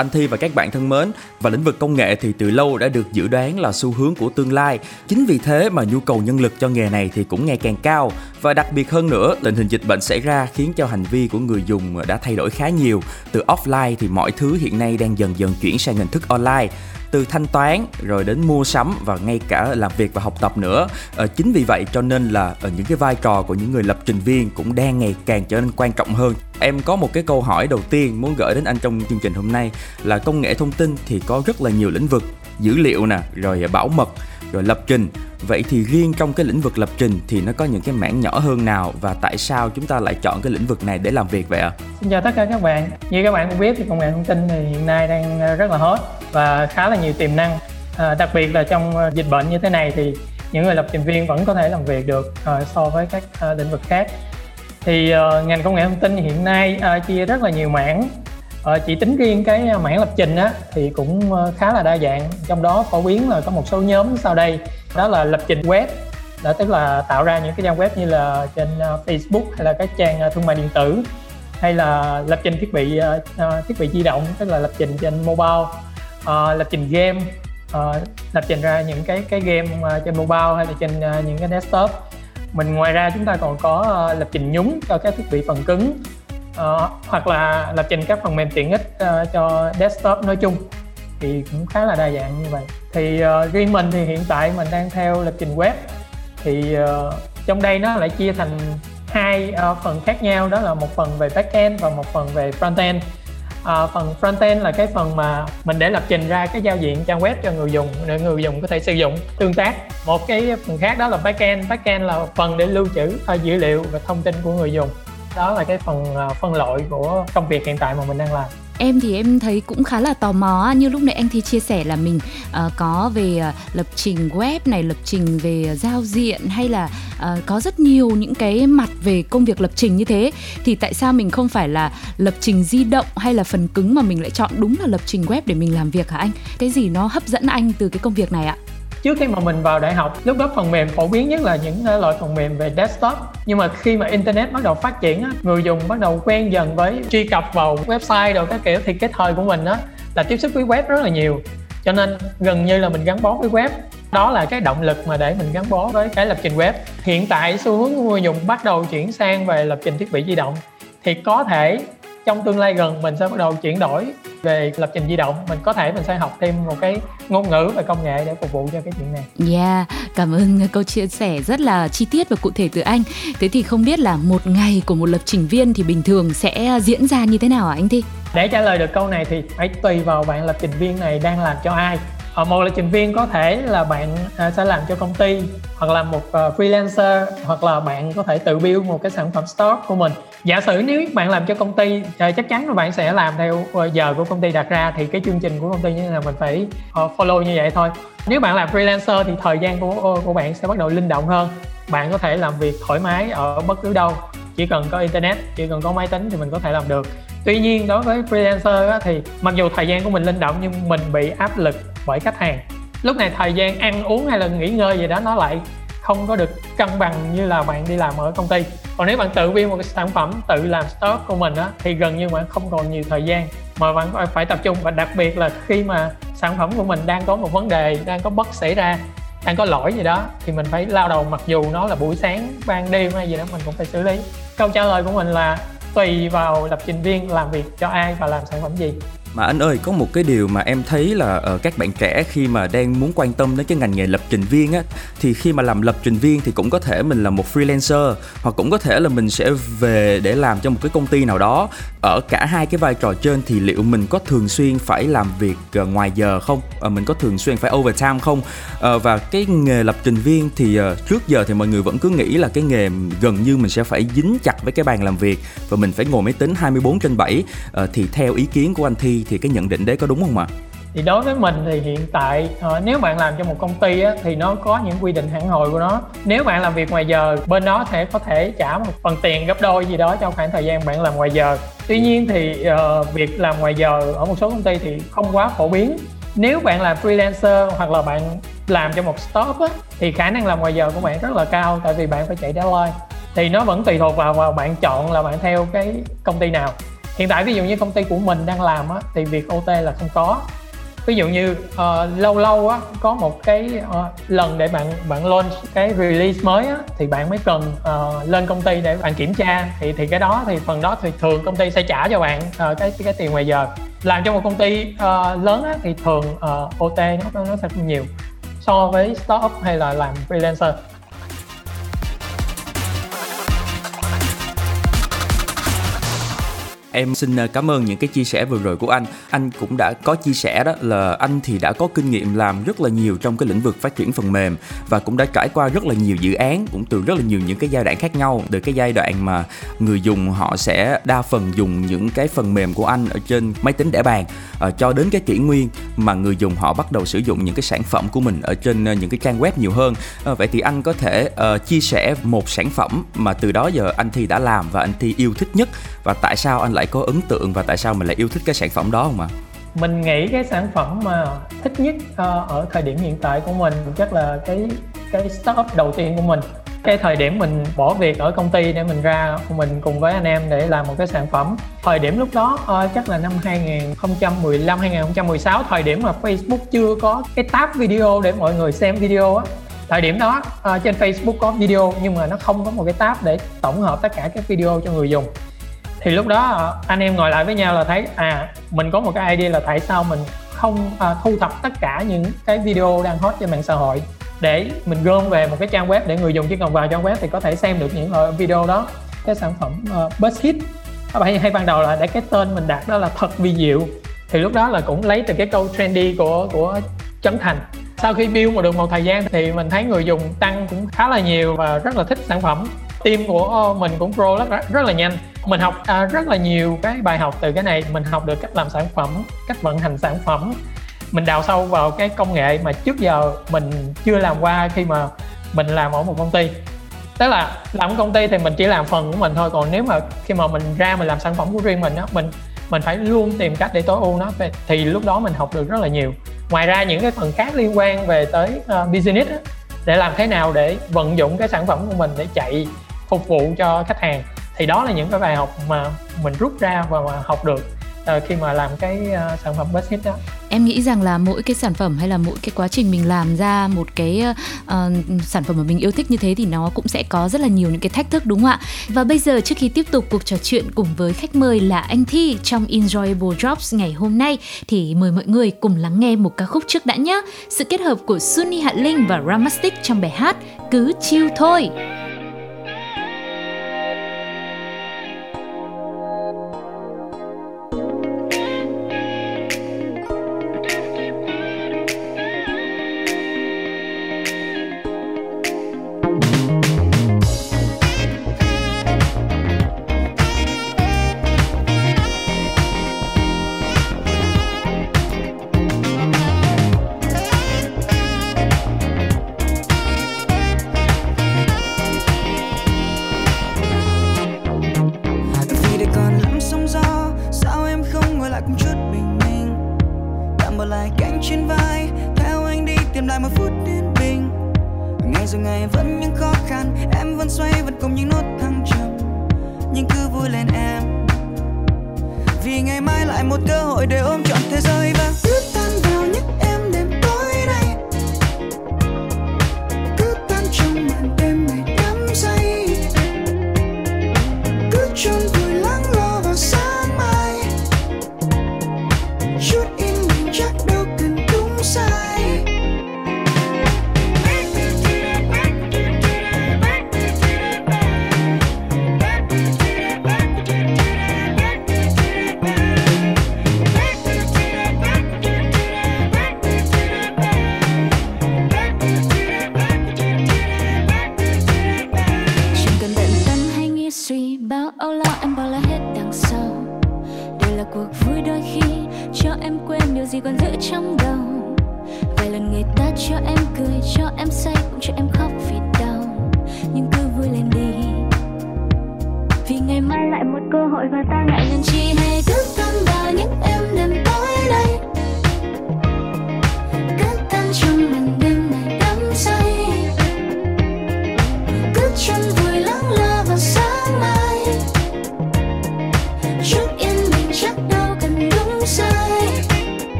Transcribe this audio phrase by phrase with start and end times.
[0.00, 2.78] Anh Thi và các bạn thân mến, và lĩnh vực công nghệ thì từ lâu
[2.78, 4.78] đã được dự đoán là xu hướng của tương lai.
[5.08, 7.76] Chính vì thế mà nhu cầu nhân lực cho nghề này thì cũng ngày càng
[7.82, 11.02] cao và đặc biệt hơn nữa, tình hình dịch bệnh xảy ra khiến cho hành
[11.02, 13.02] vi của người dùng đã thay đổi khá nhiều.
[13.32, 16.68] Từ offline thì mọi thứ hiện nay đang dần dần chuyển sang hình thức online
[17.10, 20.58] từ thanh toán rồi đến mua sắm và ngay cả làm việc và học tập
[20.58, 20.88] nữa.
[21.16, 23.82] À, chính vì vậy cho nên là ở những cái vai trò của những người
[23.82, 26.34] lập trình viên cũng đang ngày càng trở nên quan trọng hơn.
[26.58, 29.34] Em có một cái câu hỏi đầu tiên muốn gửi đến anh trong chương trình
[29.34, 29.70] hôm nay
[30.04, 32.24] là công nghệ thông tin thì có rất là nhiều lĩnh vực
[32.60, 34.08] dữ liệu nè rồi bảo mật
[34.52, 35.08] rồi lập trình
[35.42, 38.20] vậy thì riêng trong cái lĩnh vực lập trình thì nó có những cái mảng
[38.20, 41.10] nhỏ hơn nào và tại sao chúng ta lại chọn cái lĩnh vực này để
[41.10, 42.90] làm việc vậy ạ Xin chào tất cả các bạn.
[43.10, 45.70] Như các bạn cũng biết thì công nghệ thông tin thì hiện nay đang rất
[45.70, 45.98] là hot
[46.32, 47.58] và khá là nhiều tiềm năng.
[47.96, 50.14] À, đặc biệt là trong à, dịch bệnh như thế này thì
[50.52, 53.22] những người lập trình viên vẫn có thể làm việc được à, so với các
[53.40, 54.10] à, lĩnh vực khác.
[54.80, 58.08] Thì à, ngành công nghệ thông tin hiện nay à, chia rất là nhiều mảng.
[58.64, 61.82] À, chỉ tính riêng cái à, mảng lập trình á, thì cũng à, khá là
[61.82, 62.22] đa dạng.
[62.46, 64.58] Trong đó phổ biến là có một số nhóm sau đây
[64.96, 65.86] đó là lập trình web,
[66.42, 69.64] đó tức là tạo ra những cái trang web như là trên ờ, Facebook hay
[69.64, 71.02] là các trang ờ, thương mại điện tử
[71.52, 74.96] hay là lập trình thiết bị uh, thiết bị di động tức là lập trình
[75.00, 75.64] trên mobile
[76.20, 77.20] uh, lập trình game
[77.76, 77.96] uh,
[78.32, 81.38] lập trình ra những cái cái game uh, trên mobile hay là trên uh, những
[81.38, 81.90] cái desktop.
[82.52, 85.42] Mình ngoài ra chúng ta còn có uh, lập trình nhúng cho các thiết bị
[85.46, 86.02] phần cứng
[86.50, 90.56] uh, hoặc là lập trình các phần mềm tiện ích uh, cho desktop nói chung
[91.20, 92.62] thì cũng khá là đa dạng như vậy.
[92.92, 95.72] Thì uh, riêng mình thì hiện tại mình đang theo lập trình web.
[96.42, 97.14] Thì uh,
[97.46, 98.58] trong đây nó lại chia thành
[99.06, 100.48] hai uh, phần khác nhau.
[100.48, 103.00] Đó là một phần về backend và một phần về frontend.
[103.64, 107.04] À, phần frontend là cái phần mà mình để lập trình ra cái giao diện
[107.04, 109.74] trang web cho người dùng để người dùng có thể sử dụng tương tác.
[110.06, 111.68] Một cái phần khác đó là backend.
[111.68, 114.88] Backend là phần để lưu trữ uh, dữ liệu và thông tin của người dùng.
[115.36, 118.32] Đó là cái phần uh, phân loại của công việc hiện tại mà mình đang
[118.32, 118.44] làm
[118.80, 121.60] em thì em thấy cũng khá là tò mò như lúc nãy anh thì chia
[121.60, 122.20] sẻ là mình
[122.66, 126.68] uh, có về uh, lập trình web này lập trình về ờ, giao diện hay
[126.68, 130.30] là uh, có rất nhiều những cái mặt về công việc lập trình như thế.
[130.64, 133.94] Thì tại sao mình không phải là lập trình di động hay là phần cứng
[133.94, 136.30] mà mình lại chọn đúng là lập trình web để mình làm việc hả anh?
[136.58, 138.56] Cái gì nó hấp dẫn anh từ cái công việc này ạ?
[139.02, 141.56] Trước khi mà mình vào đại học, lúc đó phần mềm phổ biến nhất là
[141.56, 143.18] những loại phần mềm về desktop.
[143.46, 146.76] Nhưng mà khi mà internet bắt đầu phát triển người dùng bắt đầu quen dần
[146.76, 149.76] với truy cập vào website rồi các kiểu thì cái thời của mình đó
[150.14, 151.40] là tiếp xúc với web rất là nhiều.
[151.84, 153.68] Cho nên gần như là mình gắn bó với web.
[154.12, 156.72] Đó là cái động lực mà để mình gắn bó với cái lập trình web.
[157.02, 160.12] Hiện tại xu hướng của người dùng bắt đầu chuyển sang về lập trình thiết
[160.12, 160.54] bị di động.
[161.04, 161.78] Thì có thể
[162.26, 164.06] trong tương lai gần mình sẽ bắt đầu chuyển đổi
[164.42, 166.96] về lập trình di động mình có thể mình sẽ học thêm một cái
[167.28, 169.52] ngôn ngữ và công nghệ để phục vụ cho cái chuyện này.
[169.52, 173.02] Yeah, cảm ơn câu chia sẻ rất là chi tiết và cụ thể từ anh.
[173.40, 176.34] Thế thì không biết là một ngày của một lập trình viên thì bình thường
[176.34, 178.02] sẽ diễn ra như thế nào hả anh Thi?
[178.34, 181.18] Để trả lời được câu này thì phải tùy vào bạn lập trình viên này
[181.18, 181.98] đang làm cho ai
[182.40, 185.42] Ờ, một lập trình viên có thể là bạn à, sẽ làm cho công ty
[185.76, 189.30] hoặc là một ờ, freelancer hoặc là bạn có thể tự build một cái sản
[189.32, 190.12] phẩm stock của mình.
[190.44, 193.34] Giả sử nếu bạn làm cho công ty ờ, chắc chắn là bạn sẽ làm
[193.38, 196.02] theo giờ của công ty đặt ra thì cái chương trình của công ty như
[196.02, 197.90] thế nào mình phải follow như vậy thôi.
[198.26, 201.26] Nếu bạn làm freelancer thì thời gian của của bạn sẽ bắt đầu linh động
[201.26, 201.48] hơn.
[201.90, 204.12] Bạn có thể làm việc thoải mái ở bất cứ đâu
[204.56, 207.06] chỉ cần có internet chỉ cần có máy tính thì mình có thể làm được.
[207.44, 210.56] Tuy nhiên đối với freelancer á, thì mặc dù thời gian của mình linh động
[210.60, 211.76] nhưng mình bị áp lực
[212.10, 212.58] bởi khách hàng.
[213.02, 215.60] Lúc này thời gian ăn uống hay là nghỉ ngơi gì đó nó lại
[216.00, 218.64] không có được cân bằng như là bạn đi làm ở công ty.
[218.96, 221.68] Còn nếu bạn tự biên một cái sản phẩm, tự làm stock của mình á,
[221.78, 223.48] thì gần như bạn không còn nhiều thời gian
[223.78, 224.76] mà bạn phải tập trung.
[224.82, 227.98] Và đặc biệt là khi mà sản phẩm của mình đang có một vấn đề,
[228.04, 228.98] đang có bất xảy ra,
[229.44, 232.16] đang có lỗi gì đó, thì mình phải lao đầu mặc dù nó là buổi
[232.16, 234.20] sáng, ban đêm hay gì đó, mình cũng phải xử lý.
[234.56, 235.58] Câu trả lời của mình là
[235.94, 238.94] tùy vào lập trình viên làm việc cho ai và làm sản phẩm gì
[239.34, 242.24] mà anh ơi, có một cái điều mà em thấy là ở các bạn trẻ
[242.30, 244.82] khi mà đang muốn quan tâm đến cái ngành nghề lập trình viên á,
[245.20, 248.14] thì khi mà làm lập trình viên thì cũng có thể mình là một freelancer,
[248.42, 251.24] hoặc cũng có thể là mình sẽ về để làm cho một cái công ty
[251.24, 251.68] nào đó
[252.00, 255.26] ở cả hai cái vai trò trên thì liệu mình có thường xuyên phải làm
[255.38, 256.60] việc ờ, ngoài giờ không?
[256.80, 258.42] À, mình có thường xuyên phải overtime không?
[258.80, 260.78] À, và cái nghề lập trình viên thì
[261.08, 262.88] trước giờ thì mọi người vẫn cứ nghĩ là cái nghề
[263.20, 265.38] gần như mình sẽ phải dính chặt với cái bàn làm việc
[265.68, 267.44] và mình phải ngồi máy tính 24 trên 7
[267.92, 270.38] thì theo ý kiến của anh Thi thì cái nhận định đấy có đúng không
[270.38, 270.46] ạ?
[270.94, 274.00] Thì đối với mình thì hiện tại ờ, nếu bạn làm cho một công ty
[274.00, 276.00] á, thì nó có những quy định hẳn hồi của nó.
[276.24, 279.46] Nếu bạn làm việc ngoài giờ bên đó sẽ có thể trả một phần tiền
[279.46, 281.58] gấp đôi gì đó trong khoảng thời gian bạn làm ngoài giờ.
[281.88, 282.66] Tuy nhiên thì
[283.00, 285.96] uh, việc làm ngoài giờ ở một số công ty thì không quá phổ biến.
[286.34, 288.20] Nếu bạn làm freelancer hoặc là bạn
[288.66, 289.68] làm cho một stop á,
[289.98, 292.36] thì khả năng làm ngoài giờ của bạn rất là cao tại vì bạn phải
[292.36, 292.92] chạy deadline.
[293.34, 295.94] Thì nó vẫn tùy thuộc vào vào bạn chọn là bạn theo cái
[296.24, 296.72] công ty nào.
[297.16, 299.66] Hiện tại ví dụ như công ty của mình đang làm á, thì việc OT
[299.66, 300.40] là không có
[301.06, 303.96] ví dụ như uh, lâu lâu á có một cái uh,
[304.28, 308.46] lần để bạn bạn launch cái release mới á thì bạn mới cần uh, lên
[308.46, 309.68] công ty để bạn kiểm tra.
[309.80, 312.40] Thì thì cái đó thì phần đó thì thường công ty sẽ trả cho bạn
[312.40, 313.68] uh, cái cái tiền ngoài giờ.
[314.02, 317.68] Làm cho một công ty uh, lớn á, thì thường uh, OT nó nó sẽ
[317.68, 318.04] không nhiều
[318.60, 320.72] so với startup hay là làm freelancer.
[326.92, 329.04] Em xin ờ, cảm ơn những cái chia sẻ vừa rồi của anh.
[329.30, 332.64] Anh cũng đã có chia sẻ đó là anh thì đã có kinh nghiệm làm
[332.64, 334.56] rất là nhiều trong cái lĩnh vực phát triển phần mềm
[334.88, 337.40] và cũng đã trải qua rất là nhiều dự án cũng từ rất là nhiều
[337.46, 339.44] những cái giai đoạn khác nhau từ cái giai đoạn mà
[339.78, 343.54] người dùng họ sẽ đa phần dùng những cái phần mềm của anh ở trên
[343.62, 344.24] máy tính để bàn
[344.66, 347.54] uh, cho đến cái kỷ nguyên mà người dùng họ bắt đầu sử dụng những
[347.54, 349.94] cái sản phẩm của mình ở trên uh, những cái trang web nhiều hơn.
[350.30, 353.66] Uh, vậy thì anh có thể uh, chia sẻ một sản phẩm mà từ đó
[353.66, 355.68] giờ anh Thi đã làm và anh Thi yêu thích nhất
[356.04, 358.42] và tại sao anh lại có ấn tượng và tại sao mình lại yêu thích
[358.46, 359.28] cái sản phẩm đó không ạ?
[359.74, 361.26] Mình nghĩ cái sản phẩm mà
[361.62, 364.68] thích nhất ờ, ở thời điểm hiện tại của mình chắc là cái
[365.12, 366.40] cái startup đầu tiên của mình.
[366.82, 370.12] Cái thời điểm mình bỏ việc ở công ty để mình ra mình cùng với
[370.12, 371.56] anh em để làm một cái sản phẩm.
[371.82, 376.94] Thời điểm lúc đó uh, chắc là năm 2015 2016 thời điểm mà Facebook chưa
[377.02, 379.44] có cái tab video để mọi người xem video á.
[379.88, 380.42] Thời điểm đó
[380.74, 383.80] uh, trên Facebook có video nhưng mà nó không có một cái tab để tổng
[383.80, 385.24] hợp tất cả các video cho người dùng
[386.00, 389.00] thì lúc đó ờ, anh em ngồi lại với nhau là thấy à mình có
[389.00, 390.18] một cái idea là tại sao mình
[390.52, 394.02] không à, thu thập tất cả những cái video đang hot trên mạng xã hội
[394.40, 397.02] để mình gom về một cái trang web để người dùng chỉ cần vào trang
[397.02, 398.86] web thì có thể xem được những ờ, video đó.
[399.24, 400.54] Cái sản phẩm ờ, uh, BuzzHit
[401.12, 403.54] à, hay, hay ban đầu là để cái tên mình đặt đó là thật vi
[403.54, 403.80] diệu.
[404.30, 406.80] Thì lúc đó là cũng lấy từ cái câu trendy của của
[407.22, 407.60] Trấn Thành.
[407.98, 411.08] Sau khi build được một thời gian thì mình thấy người dùng tăng cũng khá
[411.08, 412.68] là nhiều và rất là thích sản phẩm.
[413.04, 415.12] Team của mình cũng grow rất, rất là nhanh
[415.44, 417.84] mình học à, rất là nhiều cái bài học từ cái này.
[417.92, 420.54] Mình học được cách làm sản phẩm cách vận hành sản phẩm.
[421.12, 424.84] Mình đào sâu vào cái công nghệ mà trước giờ mình chưa làm qua khi
[424.84, 425.08] mà
[425.52, 426.50] mình làm ở một công ty.
[427.18, 429.50] Tức là làm công ty thì mình chỉ làm phần của mình thôi.
[429.50, 432.06] Còn nếu mà khi mà mình ra mình làm sản phẩm của riêng mình á
[432.12, 432.30] mình
[432.70, 434.30] mình phải luôn tìm cách để tối ưu nó.
[434.66, 436.12] Thì lúc đó mình học được rất là nhiều.
[436.50, 439.36] Ngoài ra những cái phần khác liên quan về tới uh, business á,
[439.84, 442.66] để làm thế nào để vận dụng cái sản phẩm của mình để chạy
[443.08, 444.22] phục vụ cho khách hàng
[444.60, 445.90] thì đó là những cái bài học mà
[446.22, 447.64] mình rút ra và mà học được
[448.04, 450.16] ờ, khi mà làm cái ờ, sản phẩm best hit đó.
[450.48, 453.08] Em nghĩ rằng là mỗi cái sản phẩm hay là mỗi cái quá trình mình
[453.08, 454.24] làm ra một cái
[454.62, 454.72] uh,
[455.22, 457.46] sản phẩm mà mình yêu thích như thế thì nó cũng sẽ có rất là
[457.46, 458.60] nhiều những cái thách thức đúng không ạ?
[458.88, 461.80] Và bây giờ trước khi tiếp tục cuộc trò chuyện cùng với khách mời là
[461.80, 464.38] anh Thi trong Enjoyable Drops ngày hôm nay
[464.68, 467.80] thì mời mọi người cùng lắng nghe một ca khúc trước đã nhé sự kết
[467.80, 470.36] hợp của Sunny Hạ Linh và Ramastic trong bài hát
[470.70, 471.70] cứ chill thôi.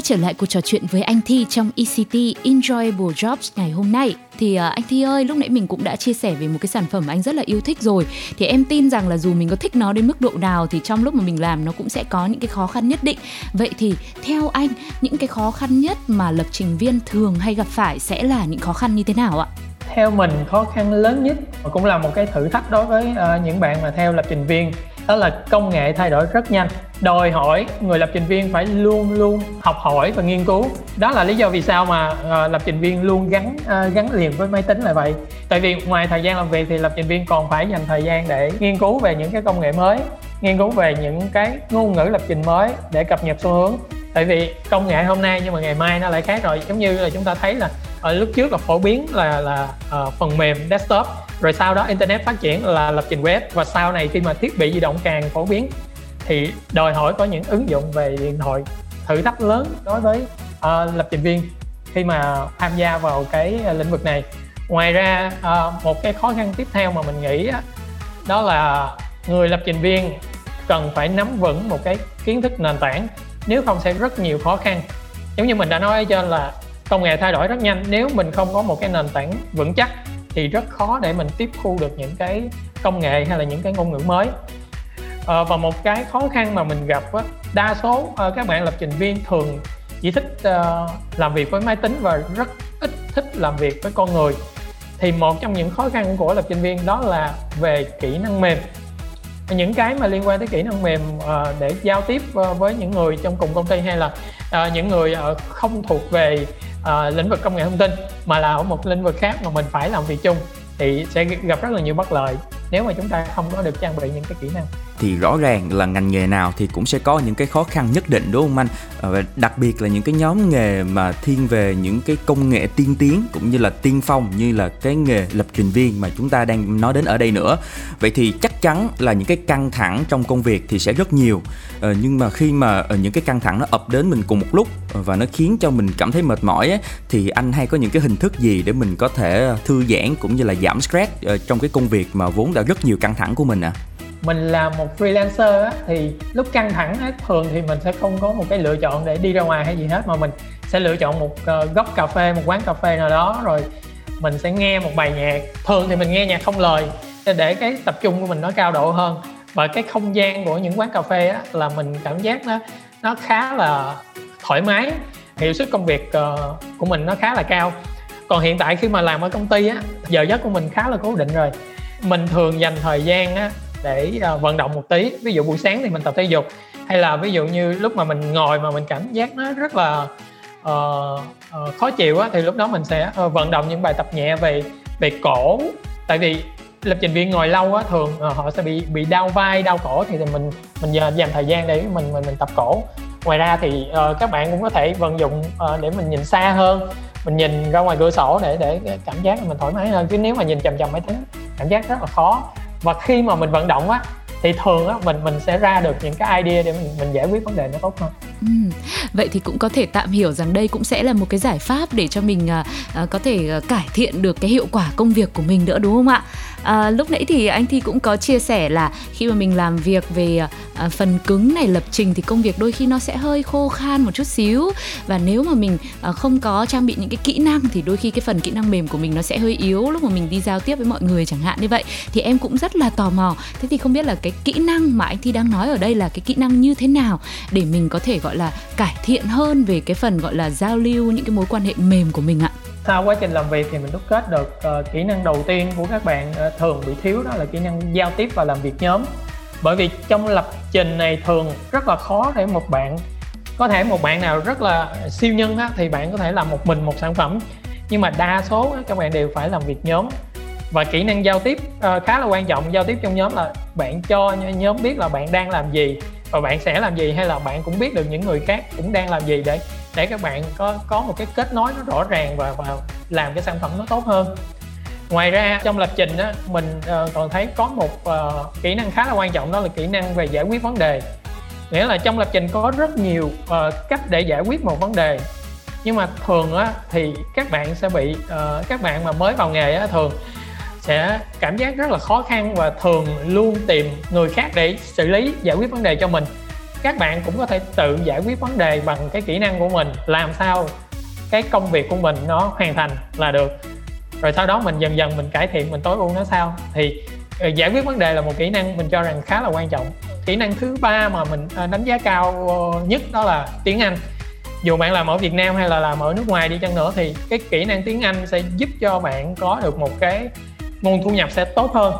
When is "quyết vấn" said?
207.26-207.56, 280.44-280.78, 295.56-295.82, 298.26-298.58, 307.70-307.98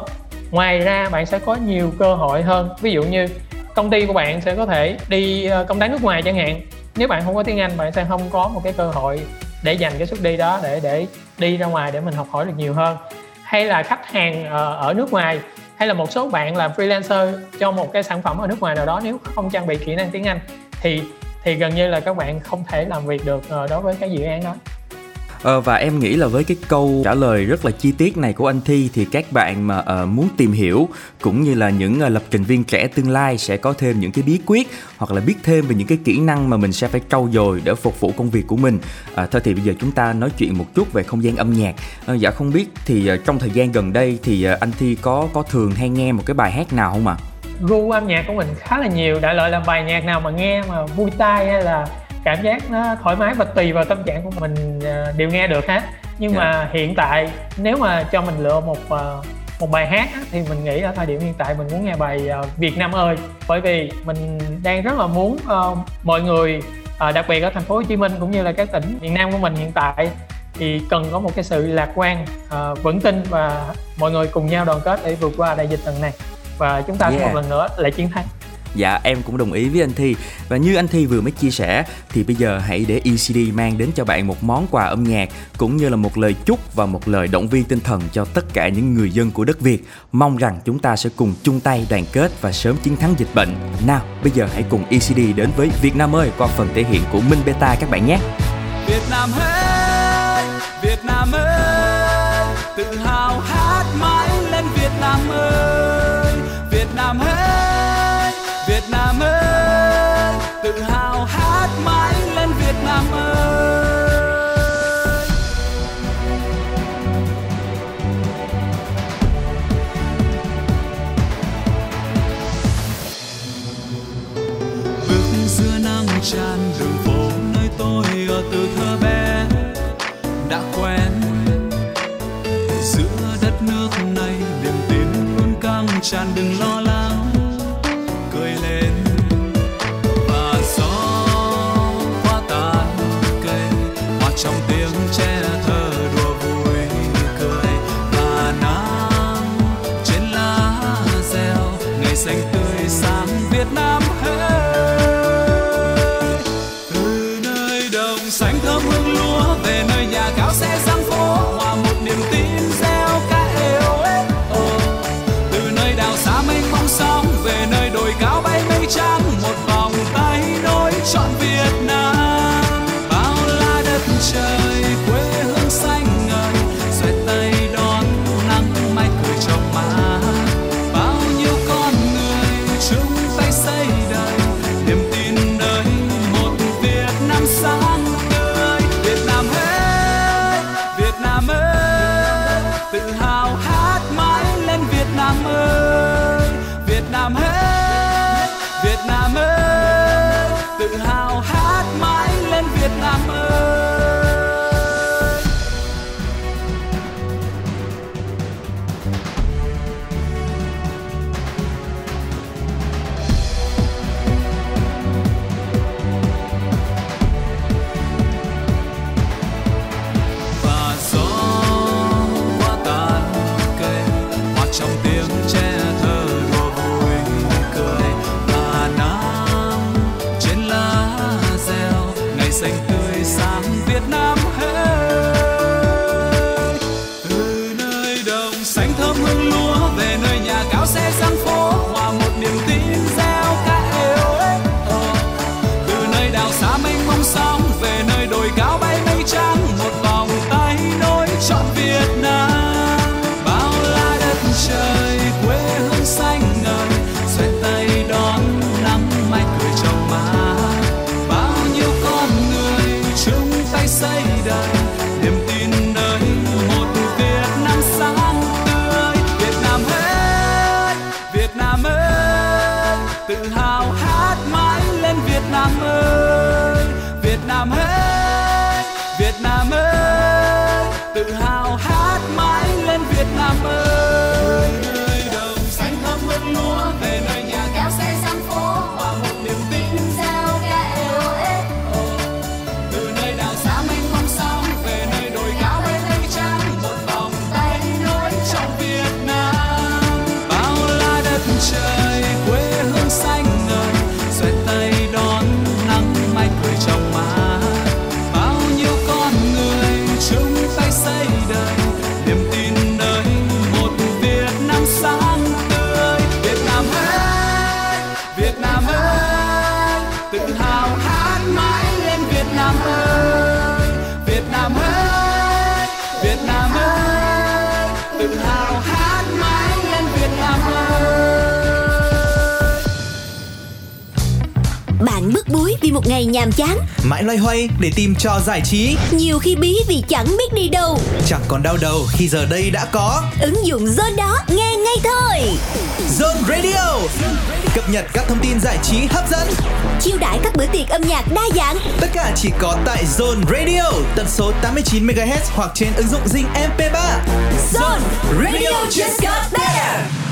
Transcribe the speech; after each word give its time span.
Ngoài 0.50 0.78
ra 0.78 1.08
bạn 1.08 1.26
sẽ 1.26 1.38
có 1.38 1.54
nhiều 1.54 1.92
cơ 1.98 2.14
hội 2.14 2.42
hơn. 2.42 2.68
Ví 2.80 2.92
dụ 2.92 3.02
như 3.02 3.28
công 3.74 3.90
ty 3.90 4.06
của 4.06 4.12
bạn 4.12 4.40
sẽ 4.40 4.54
có 4.54 4.66
thể 4.66 4.96
đi 5.08 5.44
ờ, 5.44 5.64
công 5.64 5.78
tác 5.78 5.90
nước 5.90 6.02
ngoài 6.02 6.22
chẳng 6.22 6.36
hạn. 6.36 6.60
Nếu 6.96 7.08
bạn 7.08 7.22
không 7.24 7.34
có 7.34 7.42
tiếng 7.42 7.60
Anh, 7.60 7.76
bạn 7.76 7.92
sẽ 7.92 8.04
không 8.08 8.22
có 8.30 8.48
một 8.48 8.60
cái 8.64 8.72
cơ 8.72 8.90
hội 8.90 9.20
để 9.62 9.72
dành 9.72 9.92
cái 9.98 10.06
suất 10.06 10.22
đi 10.22 10.36
đó 10.36 10.60
để 10.62 10.80
để 10.82 11.06
đi 11.38 11.56
ra 11.56 11.66
ngoài 11.66 11.90
để 11.92 12.00
mình 12.00 12.14
học 12.14 12.26
hỏi 12.30 12.44
được 12.44 12.52
nhiều 12.56 12.74
hơn. 12.74 12.96
Hay 13.42 13.64
là 13.64 13.82
khách 13.82 14.12
hàng 14.12 14.44
ờ, 14.44 14.74
ở 14.74 14.94
nước 14.94 15.12
ngoài, 15.12 15.40
hay 15.76 15.88
là 15.88 15.94
một 15.94 16.10
số 16.10 16.28
bạn 16.28 16.56
làm 16.56 16.70
freelancer 16.72 17.38
cho 17.60 17.70
một 17.70 17.92
cái 17.92 18.02
sản 18.02 18.22
phẩm 18.22 18.38
ở 18.38 18.46
nước 18.46 18.60
ngoài 18.60 18.74
nào 18.74 18.86
đó, 18.86 19.00
nếu 19.04 19.18
không 19.34 19.50
trang 19.50 19.66
bị 19.66 19.76
kỹ 19.76 19.94
năng 19.94 20.10
tiếng 20.10 20.24
Anh, 20.24 20.40
thì 20.80 21.02
thì 21.42 21.54
gần 21.54 21.74
như 21.74 21.88
là 21.88 22.00
các 22.00 22.16
bạn 22.16 22.40
không 22.40 22.64
thể 22.68 22.84
làm 22.84 23.06
việc 23.06 23.24
được 23.24 23.48
ờ, 23.48 23.66
đối 23.66 23.80
với 23.80 23.94
cái 24.00 24.10
dự 24.10 24.24
án 24.24 24.44
đó. 24.44 24.54
Ờ, 25.42 25.60
và 25.60 25.74
em 25.74 25.98
nghĩ 25.98 26.16
là 26.16 26.26
với 26.26 26.44
cái 26.44 26.56
câu 26.68 27.02
trả 27.04 27.14
lời 27.14 27.44
rất 27.44 27.64
là 27.64 27.70
chi 27.70 27.92
tiết 27.92 28.16
này 28.16 28.32
của 28.32 28.46
anh 28.46 28.60
Thi 28.64 28.90
thì 28.94 29.04
các 29.04 29.32
bạn 29.32 29.66
mà 29.66 29.78
uh, 29.78 30.08
muốn 30.08 30.28
tìm 30.36 30.52
hiểu 30.52 30.88
cũng 31.20 31.42
như 31.42 31.54
là 31.54 31.70
những 31.70 32.00
uh, 32.04 32.12
lập 32.12 32.22
trình 32.30 32.42
viên 32.42 32.64
trẻ 32.64 32.86
tương 32.86 33.10
lai 33.10 33.38
sẽ 33.38 33.56
có 33.56 33.72
thêm 33.72 34.00
những 34.00 34.12
cái 34.12 34.22
bí 34.26 34.40
quyết 34.46 34.68
hoặc 34.96 35.12
là 35.12 35.20
biết 35.20 35.36
thêm 35.42 35.66
về 35.66 35.74
những 35.74 35.86
cái 35.86 35.98
kỹ 36.04 36.20
năng 36.20 36.50
mà 36.50 36.56
mình 36.56 36.72
sẽ 36.72 36.88
phải 36.88 37.00
trau 37.10 37.28
dồi 37.32 37.60
để 37.64 37.74
phục 37.74 38.00
vụ 38.00 38.12
công 38.16 38.30
việc 38.30 38.46
của 38.46 38.56
mình. 38.56 38.78
À, 39.14 39.26
thôi 39.26 39.42
thì 39.44 39.54
bây 39.54 39.62
giờ 39.62 39.72
chúng 39.80 39.92
ta 39.92 40.12
nói 40.12 40.30
chuyện 40.38 40.58
một 40.58 40.66
chút 40.74 40.92
về 40.92 41.02
không 41.02 41.24
gian 41.24 41.36
âm 41.36 41.52
nhạc. 41.52 41.74
À, 42.06 42.14
dạ 42.14 42.30
không 42.30 42.52
biết 42.52 42.68
thì 42.86 43.12
uh, 43.12 43.24
trong 43.24 43.38
thời 43.38 43.50
gian 43.50 43.72
gần 43.72 43.92
đây 43.92 44.18
thì 44.22 44.48
uh, 44.52 44.60
anh 44.60 44.72
Thi 44.78 44.96
có 45.02 45.28
có 45.32 45.42
thường 45.42 45.72
hay 45.72 45.88
nghe 45.88 46.12
một 46.12 46.22
cái 46.26 46.34
bài 46.34 46.52
hát 46.52 46.72
nào 46.72 46.90
không 46.92 47.06
ạ? 47.06 47.16
À? 47.18 47.24
gu 47.60 47.90
âm 47.90 48.06
nhạc 48.06 48.24
của 48.26 48.34
mình 48.34 48.46
khá 48.58 48.78
là 48.78 48.86
nhiều 48.86 49.20
đại 49.20 49.34
loại 49.34 49.50
là 49.50 49.60
bài 49.60 49.84
nhạc 49.84 50.04
nào 50.04 50.20
mà 50.20 50.30
nghe 50.30 50.62
mà 50.68 50.86
vui 50.86 51.10
tai 51.18 51.46
hay 51.46 51.62
là 51.62 51.86
cảm 52.24 52.42
giác 52.42 52.70
nó 52.70 52.96
thoải 53.02 53.16
mái 53.16 53.34
và 53.34 53.44
tùy 53.44 53.72
vào 53.72 53.84
tâm 53.84 54.02
trạng 54.04 54.22
của 54.22 54.30
mình 54.40 54.80
ờ, 54.84 55.12
đều 55.16 55.28
nghe 55.28 55.46
được 55.46 55.66
hết 55.66 55.82
nhưng 56.18 56.34
yeah. 56.34 56.44
mà 56.44 56.68
hiện 56.72 56.94
tại 56.94 57.30
nếu 57.56 57.76
mà 57.76 58.02
cho 58.02 58.20
mình 58.20 58.34
lựa 58.38 58.60
một 58.60 58.78
ờ, 58.88 59.22
một 59.60 59.70
bài 59.70 59.86
hát 59.86 60.08
thì 60.30 60.42
mình 60.48 60.64
nghĩ 60.64 60.80
ở 60.80 60.92
thời 60.92 61.06
điểm 61.06 61.20
hiện 61.20 61.34
tại 61.38 61.54
mình 61.58 61.68
muốn 61.70 61.84
nghe 61.84 61.96
bài 61.96 62.28
ờ, 62.28 62.44
Việt 62.56 62.78
Nam 62.78 62.92
ơi 62.92 63.16
bởi 63.48 63.60
vì 63.60 63.92
mình 64.04 64.38
đang 64.62 64.82
rất 64.82 64.98
là 64.98 65.06
muốn 65.06 65.38
uh, 65.44 65.78
mọi 66.02 66.22
người 66.22 66.62
uh, 67.08 67.14
đặc 67.14 67.24
biệt 67.28 67.40
ở 67.40 67.50
thành 67.50 67.62
phố 67.62 67.74
Hồ 67.74 67.82
Chí 67.82 67.96
Minh 67.96 68.12
cũng 68.20 68.30
như 68.30 68.42
là 68.42 68.52
các 68.52 68.72
tỉnh 68.72 68.98
miền 69.00 69.14
Nam 69.14 69.32
của 69.32 69.38
mình 69.38 69.54
hiện 69.54 69.72
tại 69.72 70.10
thì 70.54 70.80
cần 70.90 71.04
có 71.12 71.18
một 71.18 71.34
cái 71.34 71.44
sự 71.44 71.66
lạc 71.66 71.88
quan 71.94 72.26
uh, 72.46 72.82
vững 72.82 73.00
tin 73.00 73.22
và 73.30 73.74
mọi 73.98 74.10
người 74.10 74.26
cùng 74.26 74.46
nhau 74.46 74.64
đoàn 74.64 74.80
kết 74.84 75.00
để 75.04 75.14
vượt 75.14 75.32
qua 75.36 75.54
đại 75.54 75.66
dịch 75.66 75.80
lần 75.86 76.00
này 76.00 76.12
và 76.58 76.82
chúng 76.86 76.96
ta 76.96 77.08
yeah. 77.08 77.22
một 77.22 77.34
lần 77.34 77.48
nữa 77.48 77.68
lại 77.76 77.90
chiến 77.90 78.10
thắng 78.10 78.24
Dạ 78.74 79.00
em 79.02 79.22
cũng 79.22 79.36
đồng 79.36 79.52
ý 79.52 79.68
với 79.68 79.80
anh 79.80 79.92
Thi. 79.92 80.16
Và 80.48 80.56
như 80.56 80.76
anh 80.76 80.88
Thi 80.88 81.06
vừa 81.06 81.20
mới 81.20 81.30
chia 81.30 81.50
sẻ 81.50 81.84
Thì 82.08 82.22
bây 82.22 82.36
giờ 82.36 82.58
hãy 82.58 82.84
để 82.88 83.00
ECD 83.04 83.54
mang 83.54 83.78
đến 83.78 83.90
cho 83.94 84.04
bạn 84.04 84.26
một 84.26 84.44
món 84.44 84.66
quà 84.70 84.84
âm 84.84 85.04
nhạc 85.04 85.28
Cũng 85.56 85.76
như 85.76 85.88
là 85.88 85.96
một 85.96 86.18
lời 86.18 86.34
chúc 86.44 86.74
và 86.74 86.86
một 86.86 87.08
lời 87.08 87.28
động 87.28 87.48
viên 87.48 87.64
tinh 87.64 87.80
thần 87.80 88.02
cho 88.12 88.24
tất 88.24 88.44
cả 88.54 88.68
những 88.68 88.94
người 88.94 89.10
dân 89.10 89.30
của 89.30 89.44
đất 89.44 89.60
Việt. 89.60 89.84
Mong 90.12 90.36
rằng 90.36 90.58
chúng 90.64 90.78
ta 90.78 90.96
sẽ 90.96 91.10
cùng 91.16 91.34
chung 91.42 91.60
tay 91.60 91.86
đoàn 91.90 92.04
kết 92.12 92.32
và 92.40 92.52
sớm 92.52 92.76
chiến 92.82 92.96
thắng 92.96 93.14
dịch 93.18 93.34
bệnh. 93.34 93.54
Nào 93.86 94.04
bây 94.22 94.32
giờ 94.34 94.48
hãy 94.52 94.64
cùng 94.70 94.84
ECD 94.90 95.18
đến 95.36 95.50
với 95.56 95.70
Việt 95.82 95.96
Nam 95.96 96.16
ơi 96.16 96.30
qua 96.38 96.46
phần 96.46 96.68
thể 96.74 96.84
hiện 96.84 97.02
của 97.12 97.20
Minh 97.20 97.38
Beta 97.46 97.76
các 97.80 97.90
bạn 97.90 98.06
nhé. 98.06 98.18
Việt 98.86 99.02
Nam 99.10 99.30
ơi, 99.40 100.44
Việt 100.82 100.98
Nam 101.04 101.32
ơi 101.32 102.56
Tự 102.76 102.96
hào 102.96 103.40
hát 103.40 103.84
mãi 104.00 104.28
lên 104.52 104.64
Việt 104.74 104.90
Nam 105.00 105.20
ơi. 105.30 106.34
Việt 106.70 106.86
Nam 106.96 107.18
ơi, 107.18 107.49
căng 136.10 136.34
tràn 136.34 136.69
vì 335.80 335.90
một 335.92 336.06
ngày 336.06 336.24
nhàm 336.24 336.52
chán. 336.52 336.78
Mãi 337.04 337.22
loay 337.22 337.38
hoay 337.38 337.68
để 337.80 337.92
tìm 337.96 338.14
trò 338.14 338.40
giải 338.46 338.62
trí. 338.64 338.96
Nhiều 339.10 339.38
khi 339.38 339.56
bí 339.56 339.76
vì 339.88 340.02
chẳng 340.08 340.26
biết 340.26 340.52
đi 340.54 340.68
đâu. 340.68 340.98
Chẳng 341.26 341.40
còn 341.48 341.62
đau 341.62 341.76
đầu 341.76 342.06
khi 342.12 342.28
giờ 342.28 342.46
đây 342.50 342.70
đã 342.70 342.84
có. 342.92 343.22
Ứng 343.40 343.66
dụng 343.66 343.84
Zone 343.84 344.16
đó 344.16 344.38
nghe 344.48 344.76
ngay 344.76 344.96
thôi. 345.04 345.58
Zone 346.18 346.42
Radio. 346.48 347.08
Cập 347.74 347.90
nhật 347.90 348.04
các 348.12 348.24
thông 348.28 348.38
tin 348.42 348.60
giải 348.60 348.78
trí 348.82 348.96
hấp 349.10 349.30
dẫn. 349.30 349.48
Chiêu 350.00 350.18
đãi 350.18 350.38
các 350.44 350.56
bữa 350.56 350.66
tiệc 350.66 350.88
âm 350.88 351.02
nhạc 351.02 351.24
đa 351.34 351.42
dạng. 351.56 351.76
Tất 352.00 352.08
cả 352.14 352.32
chỉ 352.36 352.50
có 352.58 352.76
tại 352.84 353.04
Zone 353.18 353.42
Radio 353.50 353.90
Tần 354.16 354.26
số 354.28 354.52
89MHz 354.62 355.40
hoặc 355.54 355.70
trên 355.74 355.88
ứng 355.96 356.08
dụng 356.08 356.22
Zing 356.24 356.46
MP3 356.54 357.00
Zone 357.72 358.00
Radio 358.38 358.70
just 358.90 359.20
got 359.22 359.52
better 359.52 360.29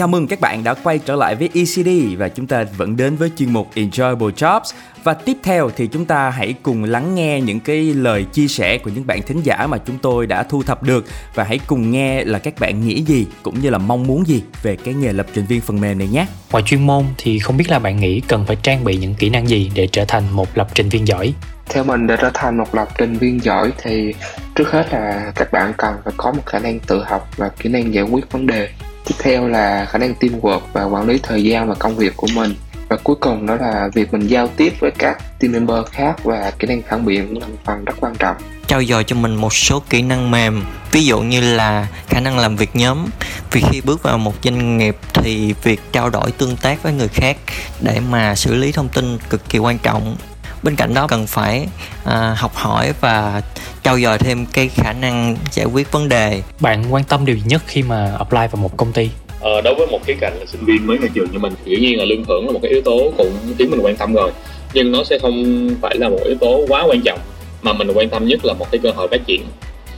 Chào 0.00 0.08
mừng 0.08 0.26
các 0.26 0.40
bạn 0.40 0.64
đã 0.64 0.74
quay 0.74 0.98
trở 0.98 1.16
lại 1.16 1.34
với 1.34 1.50
ECD 1.54 2.18
và 2.18 2.28
chúng 2.28 2.46
ta 2.46 2.64
vẫn 2.76 2.96
đến 2.96 3.16
với 3.16 3.30
chuyên 3.36 3.52
mục 3.52 3.70
Enjoyable 3.74 4.30
Jobs 4.30 4.72
và 5.04 5.14
tiếp 5.14 5.36
theo 5.42 5.70
thì 5.76 5.86
chúng 5.86 6.04
ta 6.04 6.30
hãy 6.30 6.54
cùng 6.62 6.84
lắng 6.84 7.14
nghe 7.14 7.40
những 7.40 7.60
cái 7.60 7.94
lời 7.94 8.24
chia 8.24 8.48
sẻ 8.48 8.78
của 8.78 8.90
những 8.94 9.06
bạn 9.06 9.22
thính 9.22 9.40
giả 9.40 9.66
mà 9.66 9.78
chúng 9.78 9.98
tôi 9.98 10.26
đã 10.26 10.42
thu 10.42 10.62
thập 10.62 10.82
được 10.82 11.04
và 11.34 11.44
hãy 11.44 11.60
cùng 11.66 11.90
nghe 11.90 12.24
là 12.24 12.38
các 12.38 12.54
bạn 12.60 12.80
nghĩ 12.80 13.02
gì 13.02 13.26
cũng 13.42 13.60
như 13.60 13.70
là 13.70 13.78
mong 13.78 14.06
muốn 14.06 14.26
gì 14.26 14.42
về 14.62 14.76
cái 14.76 14.94
nghề 14.94 15.12
lập 15.12 15.26
trình 15.34 15.46
viên 15.46 15.60
phần 15.60 15.80
mềm 15.80 15.98
này 15.98 16.08
nhé. 16.08 16.26
Ngoài 16.52 16.64
chuyên 16.66 16.86
môn 16.86 17.04
thì 17.18 17.38
không 17.38 17.56
biết 17.56 17.70
là 17.70 17.78
bạn 17.78 18.00
nghĩ 18.00 18.20
cần 18.20 18.44
phải 18.46 18.56
trang 18.62 18.84
bị 18.84 18.96
những 18.96 19.14
kỹ 19.14 19.30
năng 19.30 19.48
gì 19.48 19.70
để 19.74 19.86
trở 19.86 20.04
thành 20.04 20.24
một 20.32 20.48
lập 20.54 20.68
trình 20.74 20.88
viên 20.88 21.06
giỏi? 21.06 21.34
Theo 21.68 21.84
mình 21.84 22.06
để 22.06 22.16
trở 22.20 22.30
thành 22.34 22.58
một 22.58 22.74
lập 22.74 22.88
trình 22.98 23.14
viên 23.14 23.44
giỏi 23.44 23.72
thì 23.82 24.14
trước 24.54 24.70
hết 24.70 24.92
là 24.92 25.32
các 25.34 25.52
bạn 25.52 25.72
cần 25.78 25.94
phải 26.04 26.12
có 26.16 26.32
một 26.32 26.42
khả 26.46 26.58
năng 26.58 26.80
tự 26.80 27.02
học 27.04 27.28
và 27.36 27.48
kỹ 27.48 27.68
năng 27.68 27.94
giải 27.94 28.04
quyết 28.04 28.32
vấn 28.32 28.46
đề. 28.46 28.68
Tiếp 29.06 29.14
theo 29.18 29.48
là 29.48 29.84
khả 29.84 29.98
năng 29.98 30.14
teamwork 30.20 30.60
và 30.72 30.84
quản 30.84 31.06
lý 31.06 31.18
thời 31.22 31.44
gian 31.44 31.68
và 31.68 31.74
công 31.74 31.96
việc 31.96 32.16
của 32.16 32.28
mình. 32.34 32.54
Và 32.88 32.96
cuối 33.04 33.16
cùng 33.20 33.46
đó 33.46 33.54
là 33.54 33.88
việc 33.94 34.12
mình 34.12 34.26
giao 34.26 34.48
tiếp 34.56 34.74
với 34.80 34.90
các 34.98 35.38
team 35.40 35.52
member 35.52 35.86
khác 35.90 36.24
và 36.24 36.52
kỹ 36.58 36.68
năng 36.68 36.82
phản 36.82 37.04
biện 37.04 37.28
cũng 37.28 37.40
là 37.40 37.46
một 37.46 37.56
phần 37.64 37.84
rất 37.84 37.94
quan 38.00 38.14
trọng. 38.14 38.36
trao 38.66 38.82
dồi 38.84 39.04
cho 39.04 39.16
mình 39.16 39.34
một 39.34 39.54
số 39.54 39.82
kỹ 39.90 40.02
năng 40.02 40.30
mềm, 40.30 40.64
ví 40.92 41.04
dụ 41.04 41.20
như 41.20 41.40
là 41.40 41.86
khả 42.08 42.20
năng 42.20 42.38
làm 42.38 42.56
việc 42.56 42.70
nhóm 42.76 43.06
vì 43.52 43.62
khi 43.70 43.80
bước 43.80 44.02
vào 44.02 44.18
một 44.18 44.34
doanh 44.42 44.78
nghiệp 44.78 44.96
thì 45.12 45.54
việc 45.62 45.80
trao 45.92 46.10
đổi 46.10 46.32
tương 46.32 46.56
tác 46.56 46.82
với 46.82 46.92
người 46.92 47.08
khác 47.08 47.36
để 47.80 48.00
mà 48.10 48.34
xử 48.34 48.54
lý 48.54 48.72
thông 48.72 48.88
tin 48.88 49.18
cực 49.30 49.48
kỳ 49.48 49.58
quan 49.58 49.78
trọng 49.78 50.16
bên 50.62 50.76
cạnh 50.76 50.94
đó 50.94 51.06
cần 51.06 51.26
phải 51.26 51.66
à, 52.04 52.34
học 52.38 52.54
hỏi 52.54 52.92
và 53.00 53.42
trau 53.82 54.00
dồi 54.00 54.18
thêm 54.18 54.46
cái 54.52 54.68
khả 54.68 54.92
năng 54.92 55.36
giải 55.50 55.66
quyết 55.66 55.92
vấn 55.92 56.08
đề. 56.08 56.42
Bạn 56.60 56.84
quan 56.90 57.04
tâm 57.04 57.26
điều 57.26 57.36
gì 57.36 57.42
nhất 57.46 57.62
khi 57.66 57.82
mà 57.82 58.12
apply 58.18 58.38
vào 58.38 58.62
một 58.62 58.76
công 58.76 58.92
ty? 58.92 59.10
Ờ, 59.40 59.60
đối 59.60 59.74
với 59.74 59.86
một 59.86 60.00
cái 60.06 60.16
cạnh 60.20 60.36
là 60.40 60.46
sinh 60.46 60.64
viên 60.64 60.86
mới 60.86 60.98
ra 60.98 61.08
trường 61.14 61.32
như 61.32 61.38
mình 61.38 61.52
thì 61.64 61.76
dĩ 61.76 61.80
nhiên 61.80 61.98
là 61.98 62.04
lương 62.04 62.24
thưởng 62.24 62.46
là 62.46 62.52
một 62.52 62.58
cái 62.62 62.70
yếu 62.70 62.82
tố 62.82 63.12
cũng 63.16 63.32
khiến 63.58 63.70
mình 63.70 63.80
quan 63.82 63.96
tâm 63.96 64.14
rồi. 64.14 64.30
Nhưng 64.74 64.92
nó 64.92 65.04
sẽ 65.04 65.18
không 65.18 65.68
phải 65.80 65.96
là 65.98 66.08
một 66.08 66.18
yếu 66.24 66.36
tố 66.40 66.64
quá 66.68 66.84
quan 66.88 67.00
trọng 67.04 67.18
mà 67.62 67.72
mình 67.72 67.92
quan 67.94 68.08
tâm 68.08 68.26
nhất 68.26 68.44
là 68.44 68.54
một 68.54 68.66
cái 68.70 68.78
cơ 68.82 68.90
hội 68.90 69.08
phát 69.10 69.20
triển. 69.26 69.42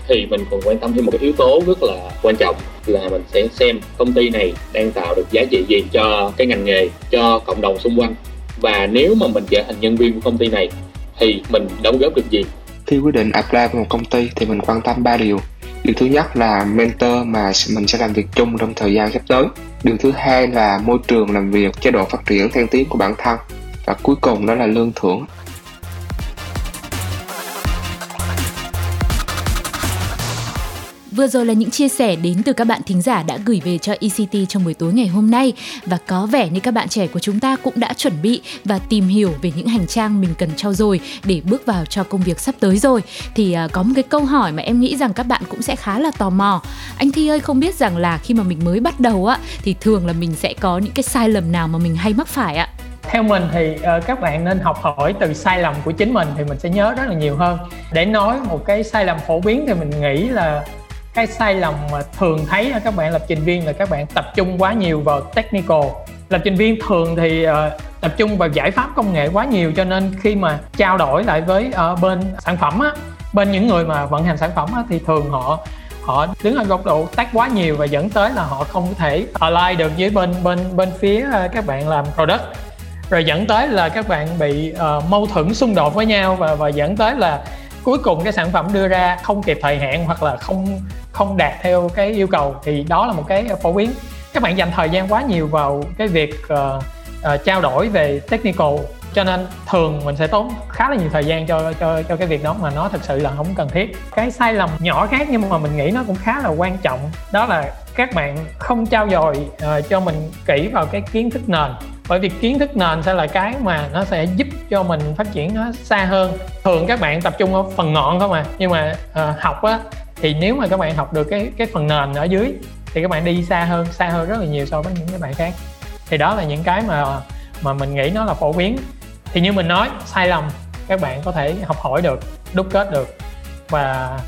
Thì 0.08 0.26
mình 0.30 0.44
còn 0.50 0.60
quan 0.64 0.78
tâm 0.78 0.92
thêm 0.94 1.06
một 1.06 1.12
cái 1.12 1.20
yếu 1.20 1.32
tố 1.32 1.62
rất 1.66 1.82
là 1.82 2.10
quan 2.22 2.36
trọng 2.36 2.56
là 2.86 3.08
mình 3.08 3.22
sẽ 3.32 3.48
xem 3.52 3.80
công 3.98 4.12
ty 4.12 4.30
này 4.30 4.52
đang 4.72 4.92
tạo 4.92 5.14
được 5.14 5.26
giá 5.30 5.44
trị 5.50 5.64
gì 5.68 5.82
cho 5.92 6.32
cái 6.36 6.46
ngành 6.46 6.64
nghề 6.64 6.88
cho 7.10 7.38
cộng 7.38 7.60
đồng 7.60 7.78
xung 7.78 8.00
quanh 8.00 8.14
và 8.62 8.86
nếu 8.86 9.14
mà 9.14 9.26
mình 9.26 9.44
trở 9.50 9.62
thành 9.66 9.76
nhân 9.80 9.96
viên 9.96 10.14
của 10.14 10.20
công 10.24 10.38
ty 10.38 10.48
này 10.48 10.68
thì 11.18 11.42
mình 11.50 11.68
đóng 11.82 11.98
góp 11.98 12.14
được 12.14 12.30
gì 12.30 12.44
Khi 12.86 12.98
quyết 12.98 13.14
định 13.14 13.30
apply 13.30 13.58
vào 13.58 13.74
một 13.74 13.86
công 13.88 14.04
ty 14.04 14.30
thì 14.36 14.46
mình 14.46 14.60
quan 14.60 14.80
tâm 14.80 15.02
3 15.02 15.16
điều. 15.16 15.40
Điều 15.84 15.94
thứ 15.96 16.06
nhất 16.06 16.36
là 16.36 16.64
mentor 16.64 17.26
mà 17.26 17.52
mình 17.74 17.86
sẽ 17.86 17.98
làm 17.98 18.12
việc 18.12 18.26
chung 18.34 18.58
trong 18.58 18.74
thời 18.74 18.94
gian 18.94 19.12
sắp 19.12 19.22
tới. 19.28 19.44
Điều 19.84 19.96
thứ 19.96 20.12
hai 20.16 20.46
là 20.46 20.80
môi 20.84 20.98
trường 21.08 21.30
làm 21.30 21.50
việc, 21.50 21.80
chế 21.80 21.90
độ 21.90 22.04
phát 22.04 22.26
triển 22.26 22.50
thăng 22.50 22.68
tiến 22.68 22.88
của 22.88 22.98
bản 22.98 23.14
thân. 23.18 23.38
Và 23.86 23.94
cuối 24.02 24.16
cùng 24.20 24.46
đó 24.46 24.54
là 24.54 24.66
lương 24.66 24.92
thưởng. 24.96 25.26
Vừa 31.16 31.26
rồi 31.26 31.46
là 31.46 31.52
những 31.52 31.70
chia 31.70 31.88
sẻ 31.88 32.16
đến 32.16 32.42
từ 32.44 32.52
các 32.52 32.64
bạn 32.64 32.80
thính 32.86 33.02
giả 33.02 33.22
đã 33.22 33.38
gửi 33.46 33.60
về 33.64 33.78
cho 33.78 33.94
ECT 34.00 34.48
trong 34.48 34.64
buổi 34.64 34.74
tối 34.74 34.92
ngày 34.92 35.06
hôm 35.06 35.30
nay 35.30 35.52
và 35.86 35.98
có 36.06 36.26
vẻ 36.26 36.48
như 36.48 36.60
các 36.60 36.74
bạn 36.74 36.88
trẻ 36.88 37.06
của 37.06 37.18
chúng 37.18 37.40
ta 37.40 37.56
cũng 37.56 37.74
đã 37.76 37.92
chuẩn 37.92 38.22
bị 38.22 38.40
và 38.64 38.78
tìm 38.78 39.08
hiểu 39.08 39.34
về 39.42 39.52
những 39.56 39.66
hành 39.66 39.86
trang 39.86 40.20
mình 40.20 40.34
cần 40.38 40.50
trau 40.56 40.72
dồi 40.72 41.00
để 41.24 41.40
bước 41.44 41.66
vào 41.66 41.84
cho 41.84 42.04
công 42.04 42.22
việc 42.22 42.40
sắp 42.40 42.54
tới 42.60 42.78
rồi. 42.78 43.02
Thì 43.34 43.52
à, 43.52 43.68
có 43.72 43.82
một 43.82 43.92
cái 43.94 44.02
câu 44.02 44.24
hỏi 44.24 44.52
mà 44.52 44.62
em 44.62 44.80
nghĩ 44.80 44.96
rằng 44.96 45.12
các 45.12 45.22
bạn 45.22 45.42
cũng 45.48 45.62
sẽ 45.62 45.76
khá 45.76 45.98
là 45.98 46.10
tò 46.10 46.30
mò. 46.30 46.62
Anh 46.98 47.12
Thi 47.12 47.28
ơi 47.28 47.40
không 47.40 47.60
biết 47.60 47.74
rằng 47.74 47.96
là 47.96 48.18
khi 48.18 48.34
mà 48.34 48.42
mình 48.42 48.64
mới 48.64 48.80
bắt 48.80 49.00
đầu 49.00 49.26
á 49.26 49.38
thì 49.62 49.74
thường 49.80 50.06
là 50.06 50.12
mình 50.12 50.34
sẽ 50.34 50.54
có 50.60 50.78
những 50.78 50.92
cái 50.94 51.02
sai 51.02 51.28
lầm 51.28 51.52
nào 51.52 51.68
mà 51.68 51.78
mình 51.78 51.96
hay 51.96 52.12
mắc 52.14 52.28
phải 52.28 52.56
ạ? 52.56 52.68
theo 53.02 53.22
mình 53.22 53.42
thì 53.52 53.74
uh, 53.74 54.06
các 54.06 54.20
bạn 54.20 54.44
nên 54.44 54.58
học 54.58 54.78
hỏi 54.82 55.14
từ 55.20 55.34
sai 55.34 55.58
lầm 55.58 55.74
của 55.84 55.92
chính 55.92 56.14
mình 56.14 56.28
thì 56.36 56.44
mình 56.44 56.58
sẽ 56.58 56.68
nhớ 56.68 56.94
rất 56.96 57.06
là 57.08 57.14
nhiều 57.14 57.36
hơn 57.36 57.58
để 57.92 58.04
nói 58.04 58.36
một 58.48 58.64
cái 58.64 58.84
sai 58.84 59.04
lầm 59.04 59.18
phổ 59.26 59.40
biến 59.40 59.64
thì 59.68 59.74
mình 59.74 59.90
nghĩ 60.00 60.28
là 60.28 60.64
cái 61.14 61.26
sai 61.26 61.54
lầm 61.54 61.74
mà 61.92 62.02
thường 62.18 62.46
thấy 62.46 62.70
ở 62.70 62.80
các 62.84 62.96
bạn 62.96 63.12
lập 63.12 63.22
trình 63.28 63.44
viên 63.44 63.66
là 63.66 63.72
các 63.72 63.90
bạn 63.90 64.06
tập 64.14 64.24
trung 64.36 64.56
quá 64.58 64.72
nhiều 64.72 65.00
vào 65.00 65.20
technical. 65.20 65.82
Lập 66.28 66.40
trình 66.44 66.54
viên 66.54 66.78
thường 66.88 67.16
thì 67.16 67.46
uh, 67.48 67.54
tập 68.00 68.12
trung 68.16 68.38
vào 68.38 68.48
giải 68.48 68.70
pháp 68.70 68.90
công 68.96 69.12
nghệ 69.12 69.28
quá 69.32 69.44
nhiều 69.44 69.72
cho 69.76 69.84
nên 69.84 70.14
khi 70.20 70.34
mà 70.34 70.58
trao 70.76 70.98
đổi 70.98 71.24
lại 71.24 71.40
với 71.40 71.72
uh, 71.92 72.00
bên 72.00 72.20
sản 72.38 72.56
phẩm 72.56 72.80
á 72.80 72.92
bên 73.32 73.52
những 73.52 73.68
người 73.68 73.84
mà 73.84 74.06
vận 74.06 74.24
hành 74.24 74.36
sản 74.36 74.50
phẩm 74.54 74.68
á, 74.74 74.82
thì 74.88 74.98
thường 75.06 75.30
họ 75.30 75.58
họ 76.02 76.26
đứng 76.42 76.56
ở 76.56 76.64
góc 76.64 76.84
độ 76.84 77.06
tác 77.16 77.28
quá 77.32 77.48
nhiều 77.48 77.76
và 77.76 77.84
dẫn 77.84 78.10
tới 78.10 78.30
là 78.30 78.44
họ 78.44 78.64
không 78.64 78.94
thể 78.94 79.26
align 79.40 79.78
được 79.78 79.92
với 79.98 80.10
bên 80.10 80.34
bên 80.42 80.76
bên 80.76 80.88
phía 80.98 81.26
ờ, 81.32 81.48
các 81.52 81.66
bạn 81.66 81.88
làm 81.88 82.04
product. 82.14 82.42
Rồi 83.10 83.24
dẫn 83.24 83.46
tới 83.46 83.68
là 83.68 83.88
các 83.88 84.08
bạn 84.08 84.28
bị 84.38 84.72
uh, 84.72 85.04
mâu 85.08 85.26
thuẫn 85.26 85.54
xung 85.54 85.74
đột 85.74 85.94
với 85.94 86.06
nhau 86.06 86.36
và 86.36 86.54
và 86.54 86.68
dẫn 86.68 86.96
tới 86.96 87.14
là 87.14 87.44
cuối 87.84 87.98
cùng 87.98 88.24
cái 88.24 88.32
sản 88.32 88.50
phẩm 88.50 88.68
đưa 88.72 88.88
ra 88.88 89.18
không 89.22 89.42
kịp 89.42 89.58
thời 89.62 89.78
hạn 89.78 90.04
hoặc 90.04 90.22
là 90.22 90.36
không 90.36 90.80
không 91.12 91.36
đạt 91.36 91.52
theo 91.62 91.90
cái 91.94 92.08
yêu 92.08 92.26
cầu 92.26 92.56
thì 92.64 92.84
đó 92.88 93.06
là 93.06 93.12
một 93.12 93.24
cái 93.28 93.48
phổ 93.62 93.72
biến. 93.72 93.90
Các 94.32 94.42
bạn 94.42 94.58
dành 94.58 94.70
thời 94.74 94.90
gian 94.90 95.08
quá 95.08 95.22
nhiều 95.22 95.46
vào 95.46 95.84
cái 95.98 96.08
việc 96.08 96.34
uh, 96.52 96.58
uh, 97.34 97.44
trao 97.44 97.60
đổi 97.60 97.88
về 97.88 98.20
technical 98.30 98.76
cho 99.14 99.24
nên 99.24 99.46
thường 99.70 100.00
mình 100.04 100.16
sẽ 100.16 100.26
tốn 100.26 100.50
khá 100.68 100.88
là 100.88 100.96
nhiều 100.96 101.08
thời 101.12 101.24
gian 101.24 101.46
cho 101.46 101.72
cho 101.80 102.02
cho 102.02 102.16
cái 102.16 102.26
việc 102.26 102.42
đó 102.42 102.56
mà 102.60 102.70
nó 102.70 102.88
thật 102.88 103.00
sự 103.02 103.18
là 103.18 103.30
không 103.36 103.54
cần 103.56 103.68
thiết. 103.68 103.96
Cái 104.14 104.30
sai 104.30 104.54
lầm 104.54 104.70
nhỏ 104.78 105.06
khác 105.06 105.28
nhưng 105.30 105.48
mà 105.48 105.58
mình 105.58 105.76
nghĩ 105.76 105.90
nó 105.90 106.04
cũng 106.06 106.16
khá 106.16 106.40
là 106.42 106.48
quan 106.48 106.78
trọng 106.78 107.00
đó 107.32 107.46
là 107.46 107.74
các 107.94 108.14
bạn 108.14 108.38
không 108.58 108.86
trao 108.86 109.08
dồi 109.10 109.36
uh, 109.36 109.88
cho 109.88 110.00
mình 110.00 110.30
kỹ 110.46 110.68
vào 110.72 110.86
cái 110.86 111.02
kiến 111.12 111.30
thức 111.30 111.42
nền 111.46 111.70
bởi 112.08 112.18
vì 112.18 112.28
kiến 112.28 112.58
thức 112.58 112.76
nền 112.76 113.02
sẽ 113.02 113.14
là 113.14 113.26
cái 113.26 113.54
mà 113.60 113.88
nó 113.92 114.04
sẽ 114.04 114.24
giúp 114.24 114.46
cho 114.70 114.82
mình 114.82 115.00
phát 115.16 115.32
triển 115.32 115.54
nó 115.54 115.64
xa 115.82 116.04
hơn. 116.04 116.38
Thường 116.64 116.86
các 116.86 117.00
bạn 117.00 117.22
tập 117.22 117.34
trung 117.38 117.54
ở 117.54 117.62
phần 117.76 117.92
ngọn 117.92 118.20
không 118.20 118.32
à? 118.32 118.44
Nhưng 118.58 118.70
mà 118.70 118.94
uh, 119.10 119.40
học 119.40 119.62
á 119.62 119.78
thì 120.16 120.34
nếu 120.34 120.54
mà 120.54 120.66
các 120.66 120.76
bạn 120.76 120.96
học 120.96 121.12
được 121.12 121.24
cái 121.24 121.50
cái 121.56 121.66
phần 121.72 121.86
nền 121.86 122.14
ở 122.14 122.24
dưới 122.24 122.54
thì 122.94 123.02
các 123.02 123.10
bạn 123.10 123.24
đi 123.24 123.44
xa 123.44 123.64
hơn 123.64 123.86
xa 123.92 124.08
hơn 124.08 124.28
rất 124.28 124.40
là 124.40 124.46
nhiều 124.46 124.66
so 124.66 124.82
với 124.82 124.92
những 124.98 125.08
cái 125.08 125.18
bạn 125.18 125.34
khác. 125.34 125.54
Thì 126.06 126.16
đó 126.18 126.34
là 126.34 126.42
những 126.42 126.62
cái 126.62 126.82
mà 126.88 127.04
mà 127.62 127.72
mình 127.72 127.94
nghĩ 127.94 128.10
nó 128.14 128.24
là 128.24 128.34
phổ 128.34 128.52
biến. 128.52 128.78
Thì 129.32 129.40
như 129.40 129.52
mình 129.52 129.68
nói 129.68 129.88
sai 130.06 130.28
lầm 130.28 130.48
các 130.88 131.00
bạn 131.00 131.22
có 131.24 131.32
thể 131.32 131.54
học 131.64 131.76
hỏi 131.80 132.02
được 132.02 132.20
đúc 132.52 132.66
kết 132.70 132.90
được. 132.90 133.16
Và 133.68 134.18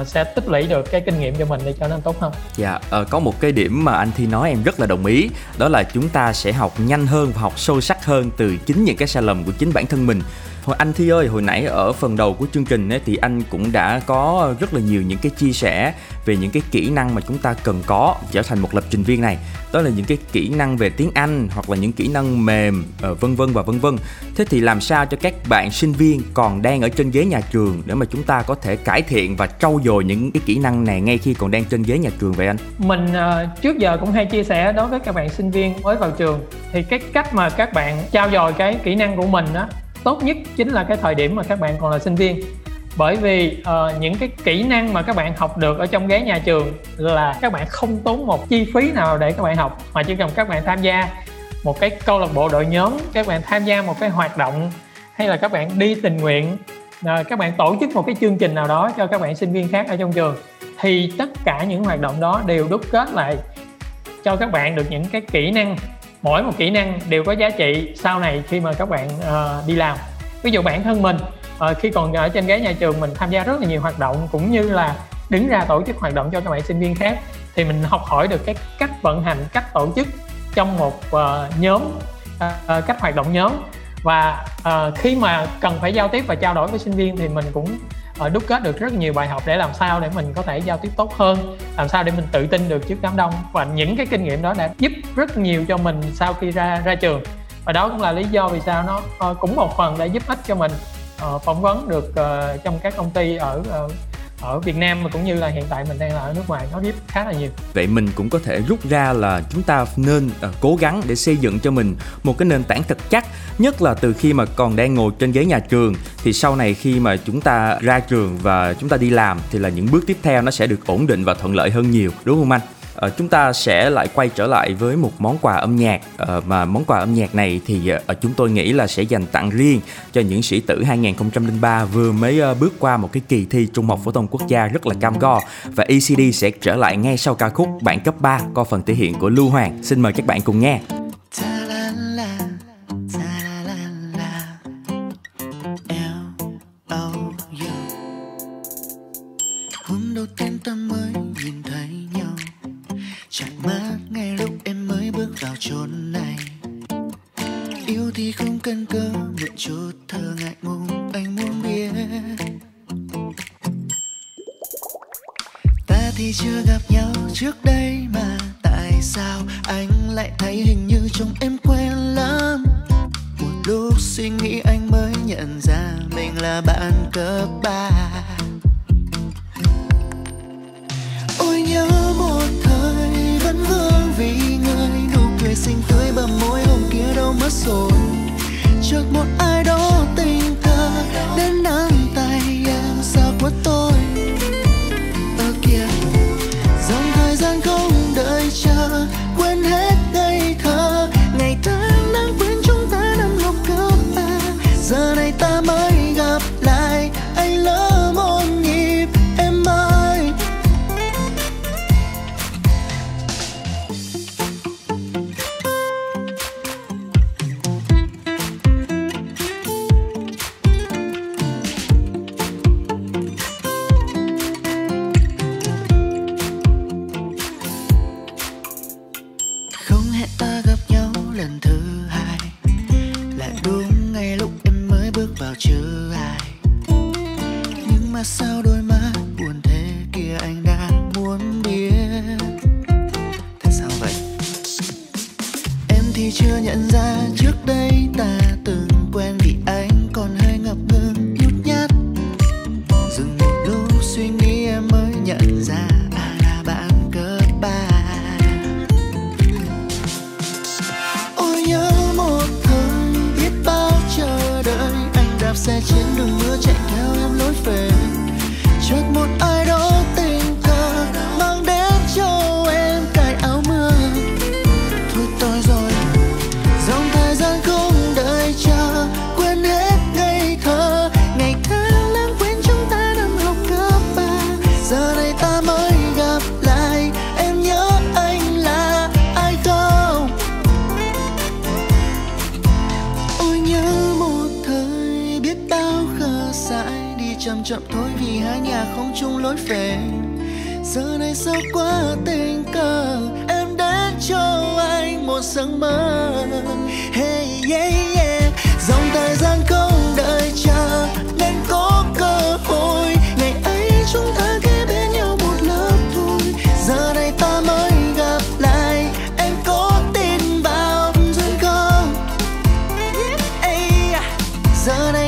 uh, 0.00 0.06
sẽ 0.06 0.24
tích 0.24 0.48
lũy 0.48 0.62
được 0.62 0.90
cái 0.90 1.00
kinh 1.00 1.20
nghiệm 1.20 1.34
cho 1.34 1.44
mình 1.44 1.60
để 1.64 1.74
cho 1.80 1.88
nó 1.88 1.98
tốt 2.04 2.20
hơn. 2.20 2.32
Dạ, 2.56 2.80
uh, 3.00 3.10
có 3.10 3.18
một 3.18 3.40
cái 3.40 3.52
điểm 3.52 3.84
mà 3.84 3.96
anh 3.96 4.10
Thi 4.16 4.26
nói 4.26 4.48
em 4.48 4.62
rất 4.62 4.80
là 4.80 4.86
đồng 4.86 5.06
ý, 5.06 5.30
đó 5.58 5.68
là 5.68 5.82
chúng 5.82 6.08
ta 6.08 6.32
sẽ 6.32 6.52
học 6.52 6.80
nhanh 6.80 7.06
hơn 7.06 7.32
và 7.34 7.40
học 7.40 7.58
sâu 7.58 7.80
sắc 7.80 8.04
hơn 8.04 8.30
từ 8.36 8.56
chính 8.56 8.84
những 8.84 8.96
cái 8.96 9.08
sai 9.08 9.22
lầm 9.22 9.44
của 9.44 9.52
chính 9.58 9.72
bản 9.72 9.86
thân 9.86 10.06
mình 10.06 10.20
Hồi 10.64 10.76
anh 10.78 10.92
Thi 10.92 11.08
ơi, 11.08 11.26
hồi 11.26 11.42
nãy 11.42 11.64
ở 11.64 11.92
phần 11.92 12.16
đầu 12.16 12.34
của 12.34 12.46
chương 12.52 12.64
trình 12.64 12.88
ấy, 12.88 13.00
thì 13.06 13.16
anh 13.16 13.42
cũng 13.50 13.72
đã 13.72 14.00
có 14.06 14.54
rất 14.60 14.74
là 14.74 14.80
nhiều 14.80 15.02
những 15.02 15.18
cái 15.18 15.30
chia 15.30 15.52
sẻ 15.52 15.94
về 16.24 16.36
những 16.36 16.50
cái 16.50 16.62
kỹ 16.70 16.90
năng 16.90 17.14
mà 17.14 17.20
chúng 17.28 17.38
ta 17.38 17.54
cần 17.62 17.82
có 17.86 18.16
trở 18.30 18.42
thành 18.42 18.60
một 18.60 18.74
lập 18.74 18.84
trình 18.90 19.02
viên 19.02 19.20
này. 19.20 19.38
Đó 19.72 19.80
là 19.80 19.90
những 19.96 20.04
cái 20.04 20.18
kỹ 20.32 20.48
năng 20.48 20.76
về 20.76 20.90
tiếng 20.90 21.10
Anh 21.14 21.48
hoặc 21.50 21.70
là 21.70 21.76
những 21.76 21.92
kỹ 21.92 22.08
năng 22.08 22.46
mềm 22.46 22.84
ờ, 23.02 23.14
vân 23.14 23.34
vân 23.34 23.52
và 23.52 23.62
vân 23.62 23.78
vân. 23.78 23.96
Thế 24.36 24.44
thì 24.44 24.60
làm 24.60 24.80
sao 24.80 25.06
cho 25.06 25.16
các 25.20 25.34
bạn 25.48 25.70
sinh 25.70 25.92
viên 25.92 26.20
còn 26.34 26.62
đang 26.62 26.80
ở 26.80 26.88
trên 26.88 27.10
ghế 27.10 27.24
nhà 27.24 27.40
trường 27.40 27.82
để 27.86 27.94
mà 27.94 28.06
chúng 28.06 28.22
ta 28.22 28.42
có 28.42 28.54
thể 28.54 28.76
cải 28.76 29.02
thiện 29.02 29.36
và 29.36 29.46
trau 29.46 29.80
dồi 29.84 30.04
những 30.04 30.32
cái 30.32 30.40
kỹ 30.46 30.58
năng 30.58 30.84
này 30.84 31.00
ngay 31.00 31.18
khi 31.18 31.34
còn 31.34 31.50
đang 31.50 31.64
trên 31.64 31.82
ghế 31.82 31.98
nhà 31.98 32.10
trường 32.20 32.32
vậy 32.32 32.46
anh? 32.46 32.56
Mình 32.78 33.06
uh, 33.06 33.62
trước 33.62 33.78
giờ 33.78 33.96
cũng 34.00 34.12
hay 34.12 34.26
chia 34.26 34.44
sẻ 34.44 34.72
đối 34.72 34.86
với 34.86 35.00
các 35.00 35.14
bạn 35.14 35.28
sinh 35.28 35.50
viên 35.50 35.74
mới 35.82 35.96
vào 35.96 36.10
trường 36.10 36.40
thì 36.72 36.82
cái 36.82 36.98
cách 36.98 37.34
mà 37.34 37.50
các 37.50 37.72
bạn 37.72 37.98
trao 38.12 38.30
dồi 38.30 38.52
cái 38.52 38.76
kỹ 38.84 38.94
năng 38.94 39.16
của 39.16 39.26
mình 39.26 39.44
đó 39.54 39.68
tốt 40.04 40.22
nhất 40.22 40.36
chính 40.56 40.68
là 40.68 40.84
cái 40.84 40.96
thời 40.96 41.14
điểm 41.14 41.34
mà 41.34 41.42
các 41.42 41.60
bạn 41.60 41.76
còn 41.80 41.90
là 41.90 41.98
sinh 41.98 42.14
viên 42.14 42.40
bởi 42.96 43.16
vì 43.16 43.56
uh, 43.60 44.00
những 44.00 44.14
cái 44.14 44.28
kỹ 44.44 44.62
năng 44.62 44.92
mà 44.92 45.02
các 45.02 45.16
bạn 45.16 45.34
học 45.36 45.58
được 45.58 45.78
ở 45.78 45.86
trong 45.86 46.06
ghế 46.06 46.20
nhà 46.20 46.38
trường 46.38 46.72
là 46.96 47.38
các 47.40 47.52
bạn 47.52 47.66
không 47.68 47.98
tốn 48.04 48.26
một 48.26 48.48
chi 48.48 48.66
phí 48.74 48.90
nào 48.92 49.18
để 49.18 49.32
các 49.32 49.42
bạn 49.42 49.56
học 49.56 49.82
mà 49.94 50.02
chỉ 50.02 50.14
cần 50.14 50.30
các 50.34 50.48
bạn 50.48 50.62
tham 50.64 50.82
gia 50.82 51.08
một 51.64 51.80
cái 51.80 51.90
câu 51.90 52.18
lạc 52.18 52.28
bộ 52.34 52.48
đội 52.48 52.66
nhóm 52.66 52.92
các 53.12 53.26
bạn 53.26 53.42
tham 53.42 53.64
gia 53.64 53.82
một 53.82 54.00
cái 54.00 54.08
hoạt 54.08 54.36
động 54.36 54.70
hay 55.14 55.28
là 55.28 55.36
các 55.36 55.52
bạn 55.52 55.78
đi 55.78 55.94
tình 55.94 56.16
nguyện 56.16 56.56
uh, 57.00 57.28
các 57.28 57.38
bạn 57.38 57.52
tổ 57.58 57.76
chức 57.80 57.90
một 57.90 58.06
cái 58.06 58.14
chương 58.20 58.38
trình 58.38 58.54
nào 58.54 58.68
đó 58.68 58.90
cho 58.96 59.06
các 59.06 59.20
bạn 59.20 59.36
sinh 59.36 59.52
viên 59.52 59.68
khác 59.68 59.88
ở 59.88 59.96
trong 59.96 60.12
trường 60.12 60.36
thì 60.80 61.12
tất 61.18 61.28
cả 61.44 61.64
những 61.64 61.84
hoạt 61.84 62.00
động 62.00 62.20
đó 62.20 62.42
đều 62.46 62.68
đúc 62.68 62.80
kết 62.90 63.12
lại 63.12 63.36
cho 64.24 64.36
các 64.36 64.52
bạn 64.52 64.76
được 64.76 64.90
những 64.90 65.04
cái 65.04 65.20
kỹ 65.20 65.50
năng. 65.50 65.76
Mỗi 66.22 66.42
một 66.42 66.52
kỹ 66.58 66.70
năng 66.70 67.00
đều 67.08 67.24
có 67.24 67.32
giá 67.32 67.50
trị 67.50 67.92
sau 67.96 68.20
này 68.20 68.42
khi 68.48 68.60
mà 68.60 68.72
các 68.72 68.88
bạn 68.88 69.08
uh, 69.08 69.66
đi 69.68 69.74
làm. 69.74 69.96
Ví 70.42 70.50
dụ 70.50 70.62
bản 70.62 70.82
thân 70.82 71.02
mình 71.02 71.16
Ờ, 71.58 71.74
khi 71.74 71.90
còn 71.90 72.12
ở 72.12 72.28
trên 72.28 72.46
ghế 72.46 72.60
nhà 72.60 72.72
trường 72.72 73.00
mình 73.00 73.10
tham 73.14 73.30
gia 73.30 73.44
rất 73.44 73.60
là 73.60 73.66
nhiều 73.66 73.80
hoạt 73.80 73.98
động 73.98 74.28
cũng 74.32 74.50
như 74.50 74.62
là 74.62 74.94
đứng 75.30 75.48
ra 75.48 75.64
tổ 75.64 75.82
chức 75.86 75.96
hoạt 75.96 76.14
động 76.14 76.30
cho 76.30 76.40
các 76.40 76.50
bạn 76.50 76.62
sinh 76.62 76.80
viên 76.80 76.94
khác. 76.94 77.18
Thì 77.54 77.64
mình 77.64 77.82
học 77.82 78.02
hỏi 78.04 78.28
được 78.28 78.46
cái 78.46 78.54
cách 78.78 79.02
vận 79.02 79.22
hành 79.22 79.38
cách 79.52 79.72
tổ 79.72 79.88
chức 79.96 80.06
trong 80.54 80.78
một 80.78 81.00
uh, 81.06 81.20
nhóm 81.58 81.82
uh, 82.36 82.86
cách 82.86 83.00
hoạt 83.00 83.16
động 83.16 83.32
nhóm. 83.32 83.52
Và 84.02 84.46
uh, 84.58 84.98
khi 84.98 85.16
mà 85.16 85.46
cần 85.60 85.78
phải 85.80 85.92
giao 85.92 86.08
tiếp 86.08 86.24
và 86.26 86.34
trao 86.34 86.54
đổi 86.54 86.68
với 86.68 86.78
sinh 86.78 86.92
viên 86.92 87.16
thì 87.16 87.28
mình 87.28 87.44
cũng 87.52 87.78
uh, 88.26 88.32
đúc 88.32 88.42
kết 88.46 88.62
được 88.62 88.78
rất 88.78 88.92
nhiều 88.92 89.12
bài 89.12 89.28
học 89.28 89.42
để 89.46 89.56
làm 89.56 89.74
sao 89.74 90.00
để 90.00 90.10
mình 90.14 90.32
có 90.34 90.42
thể 90.42 90.58
giao 90.58 90.78
tiếp 90.78 90.90
tốt 90.96 91.14
hơn 91.14 91.56
làm 91.76 91.88
sao 91.88 92.02
để 92.02 92.12
mình 92.16 92.26
tự 92.32 92.46
tin 92.46 92.68
được 92.68 92.88
trước 92.88 92.96
đám 93.02 93.16
đông. 93.16 93.32
Và 93.52 93.64
những 93.64 93.96
cái 93.96 94.06
kinh 94.06 94.24
nghiệm 94.24 94.42
đó 94.42 94.54
đã 94.58 94.70
giúp 94.78 94.92
rất 95.16 95.38
nhiều 95.38 95.64
cho 95.68 95.76
mình 95.76 96.02
sau 96.14 96.34
khi 96.34 96.50
ra 96.50 96.82
ra 96.84 96.94
trường. 96.94 97.22
Và 97.64 97.72
đó 97.72 97.88
cũng 97.88 98.00
là 98.00 98.12
lý 98.12 98.24
do 98.24 98.48
vì 98.48 98.60
sao 98.60 98.82
nó 98.82 99.00
uh, 99.30 99.38
cũng 99.40 99.56
một 99.56 99.76
phần 99.76 99.98
đã 99.98 100.04
giúp 100.04 100.22
ích 100.26 100.38
cho 100.46 100.54
mình 100.54 100.72
uh, 101.34 101.42
phỏng 101.42 101.62
vấn 101.62 101.88
được 101.88 102.08
uh, 102.10 102.64
trong 102.64 102.78
các 102.82 102.94
công 102.96 103.10
ty 103.10 103.36
ở 103.36 103.62
uh, 103.84 103.92
ở 104.42 104.60
Việt 104.60 104.76
Nam 104.76 105.02
mà 105.02 105.10
cũng 105.10 105.24
như 105.24 105.34
là 105.34 105.48
hiện 105.48 105.64
tại 105.68 105.84
mình 105.88 105.98
đang 105.98 106.14
là 106.14 106.20
ở 106.20 106.32
nước 106.32 106.42
ngoài 106.48 106.66
nó 106.72 106.80
giúp 106.80 106.94
khá 107.08 107.24
là 107.24 107.32
nhiều. 107.32 107.50
Vậy 107.74 107.86
mình 107.86 108.08
cũng 108.14 108.30
có 108.30 108.38
thể 108.44 108.60
rút 108.68 108.88
ra 108.88 109.12
là 109.12 109.42
chúng 109.50 109.62
ta 109.62 109.86
nên 109.96 110.26
uh, 110.26 110.54
cố 110.60 110.76
gắng 110.80 111.02
để 111.06 111.14
xây 111.14 111.36
dựng 111.36 111.60
cho 111.60 111.70
mình 111.70 111.96
một 112.22 112.38
cái 112.38 112.46
nền 112.46 112.64
tảng 112.64 112.82
thật 112.82 112.98
chắc, 113.10 113.26
nhất 113.58 113.82
là 113.82 113.94
từ 113.94 114.12
khi 114.12 114.32
mà 114.32 114.44
còn 114.44 114.76
đang 114.76 114.94
ngồi 114.94 115.12
trên 115.18 115.32
ghế 115.32 115.44
nhà 115.44 115.58
trường 115.58 115.94
thì 116.24 116.32
sau 116.32 116.56
này 116.56 116.74
khi 116.74 117.00
mà 117.00 117.16
chúng 117.16 117.40
ta 117.40 117.78
ra 117.80 118.00
trường 118.00 118.38
và 118.42 118.74
chúng 118.74 118.88
ta 118.88 118.96
đi 118.96 119.10
làm 119.10 119.40
thì 119.50 119.58
là 119.58 119.68
những 119.68 119.88
bước 119.90 120.04
tiếp 120.06 120.16
theo 120.22 120.42
nó 120.42 120.50
sẽ 120.50 120.66
được 120.66 120.86
ổn 120.86 121.06
định 121.06 121.24
và 121.24 121.34
thuận 121.34 121.54
lợi 121.54 121.70
hơn 121.70 121.90
nhiều, 121.90 122.10
đúng 122.24 122.38
không 122.38 122.50
anh? 122.50 122.60
Uh, 123.06 123.12
chúng 123.18 123.28
ta 123.28 123.52
sẽ 123.52 123.90
lại 123.90 124.08
quay 124.14 124.28
trở 124.28 124.46
lại 124.46 124.74
với 124.74 124.96
một 124.96 125.12
món 125.18 125.38
quà 125.38 125.56
âm 125.56 125.76
nhạc 125.76 126.00
uh, 126.22 126.46
mà 126.46 126.64
món 126.64 126.84
quà 126.84 126.98
âm 126.98 127.14
nhạc 127.14 127.34
này 127.34 127.60
thì 127.66 127.92
uh, 127.94 128.20
chúng 128.20 128.32
tôi 128.36 128.50
nghĩ 128.50 128.72
là 128.72 128.86
sẽ 128.86 129.02
dành 129.02 129.26
tặng 129.26 129.50
riêng 129.50 129.80
cho 130.12 130.20
những 130.20 130.42
sĩ 130.42 130.60
tử 130.60 130.84
2003 130.84 131.84
vừa 131.84 132.12
mới 132.12 132.42
uh, 132.50 132.60
bước 132.60 132.72
qua 132.78 132.96
một 132.96 133.12
cái 133.12 133.22
kỳ 133.28 133.46
thi 133.50 133.68
Trung 133.72 133.86
học 133.86 134.00
phổ 134.04 134.12
thông 134.12 134.28
quốc 134.28 134.42
gia 134.48 134.66
rất 134.66 134.86
là 134.86 134.94
cam 135.00 135.18
go 135.18 135.40
và 135.64 135.84
ECD 135.88 136.20
sẽ 136.32 136.50
trở 136.50 136.76
lại 136.76 136.96
ngay 136.96 137.16
sau 137.16 137.34
ca 137.34 137.48
khúc 137.48 137.68
bản 137.82 138.00
cấp 138.00 138.14
3 138.20 138.40
có 138.54 138.64
phần 138.64 138.82
thể 138.82 138.94
hiện 138.94 139.14
của 139.14 139.28
Lưu 139.28 139.48
Hoàng. 139.48 139.78
Xin 139.82 140.00
mời 140.00 140.12
các 140.12 140.26
bạn 140.26 140.40
cùng 140.40 140.60
nghe. 140.60 140.80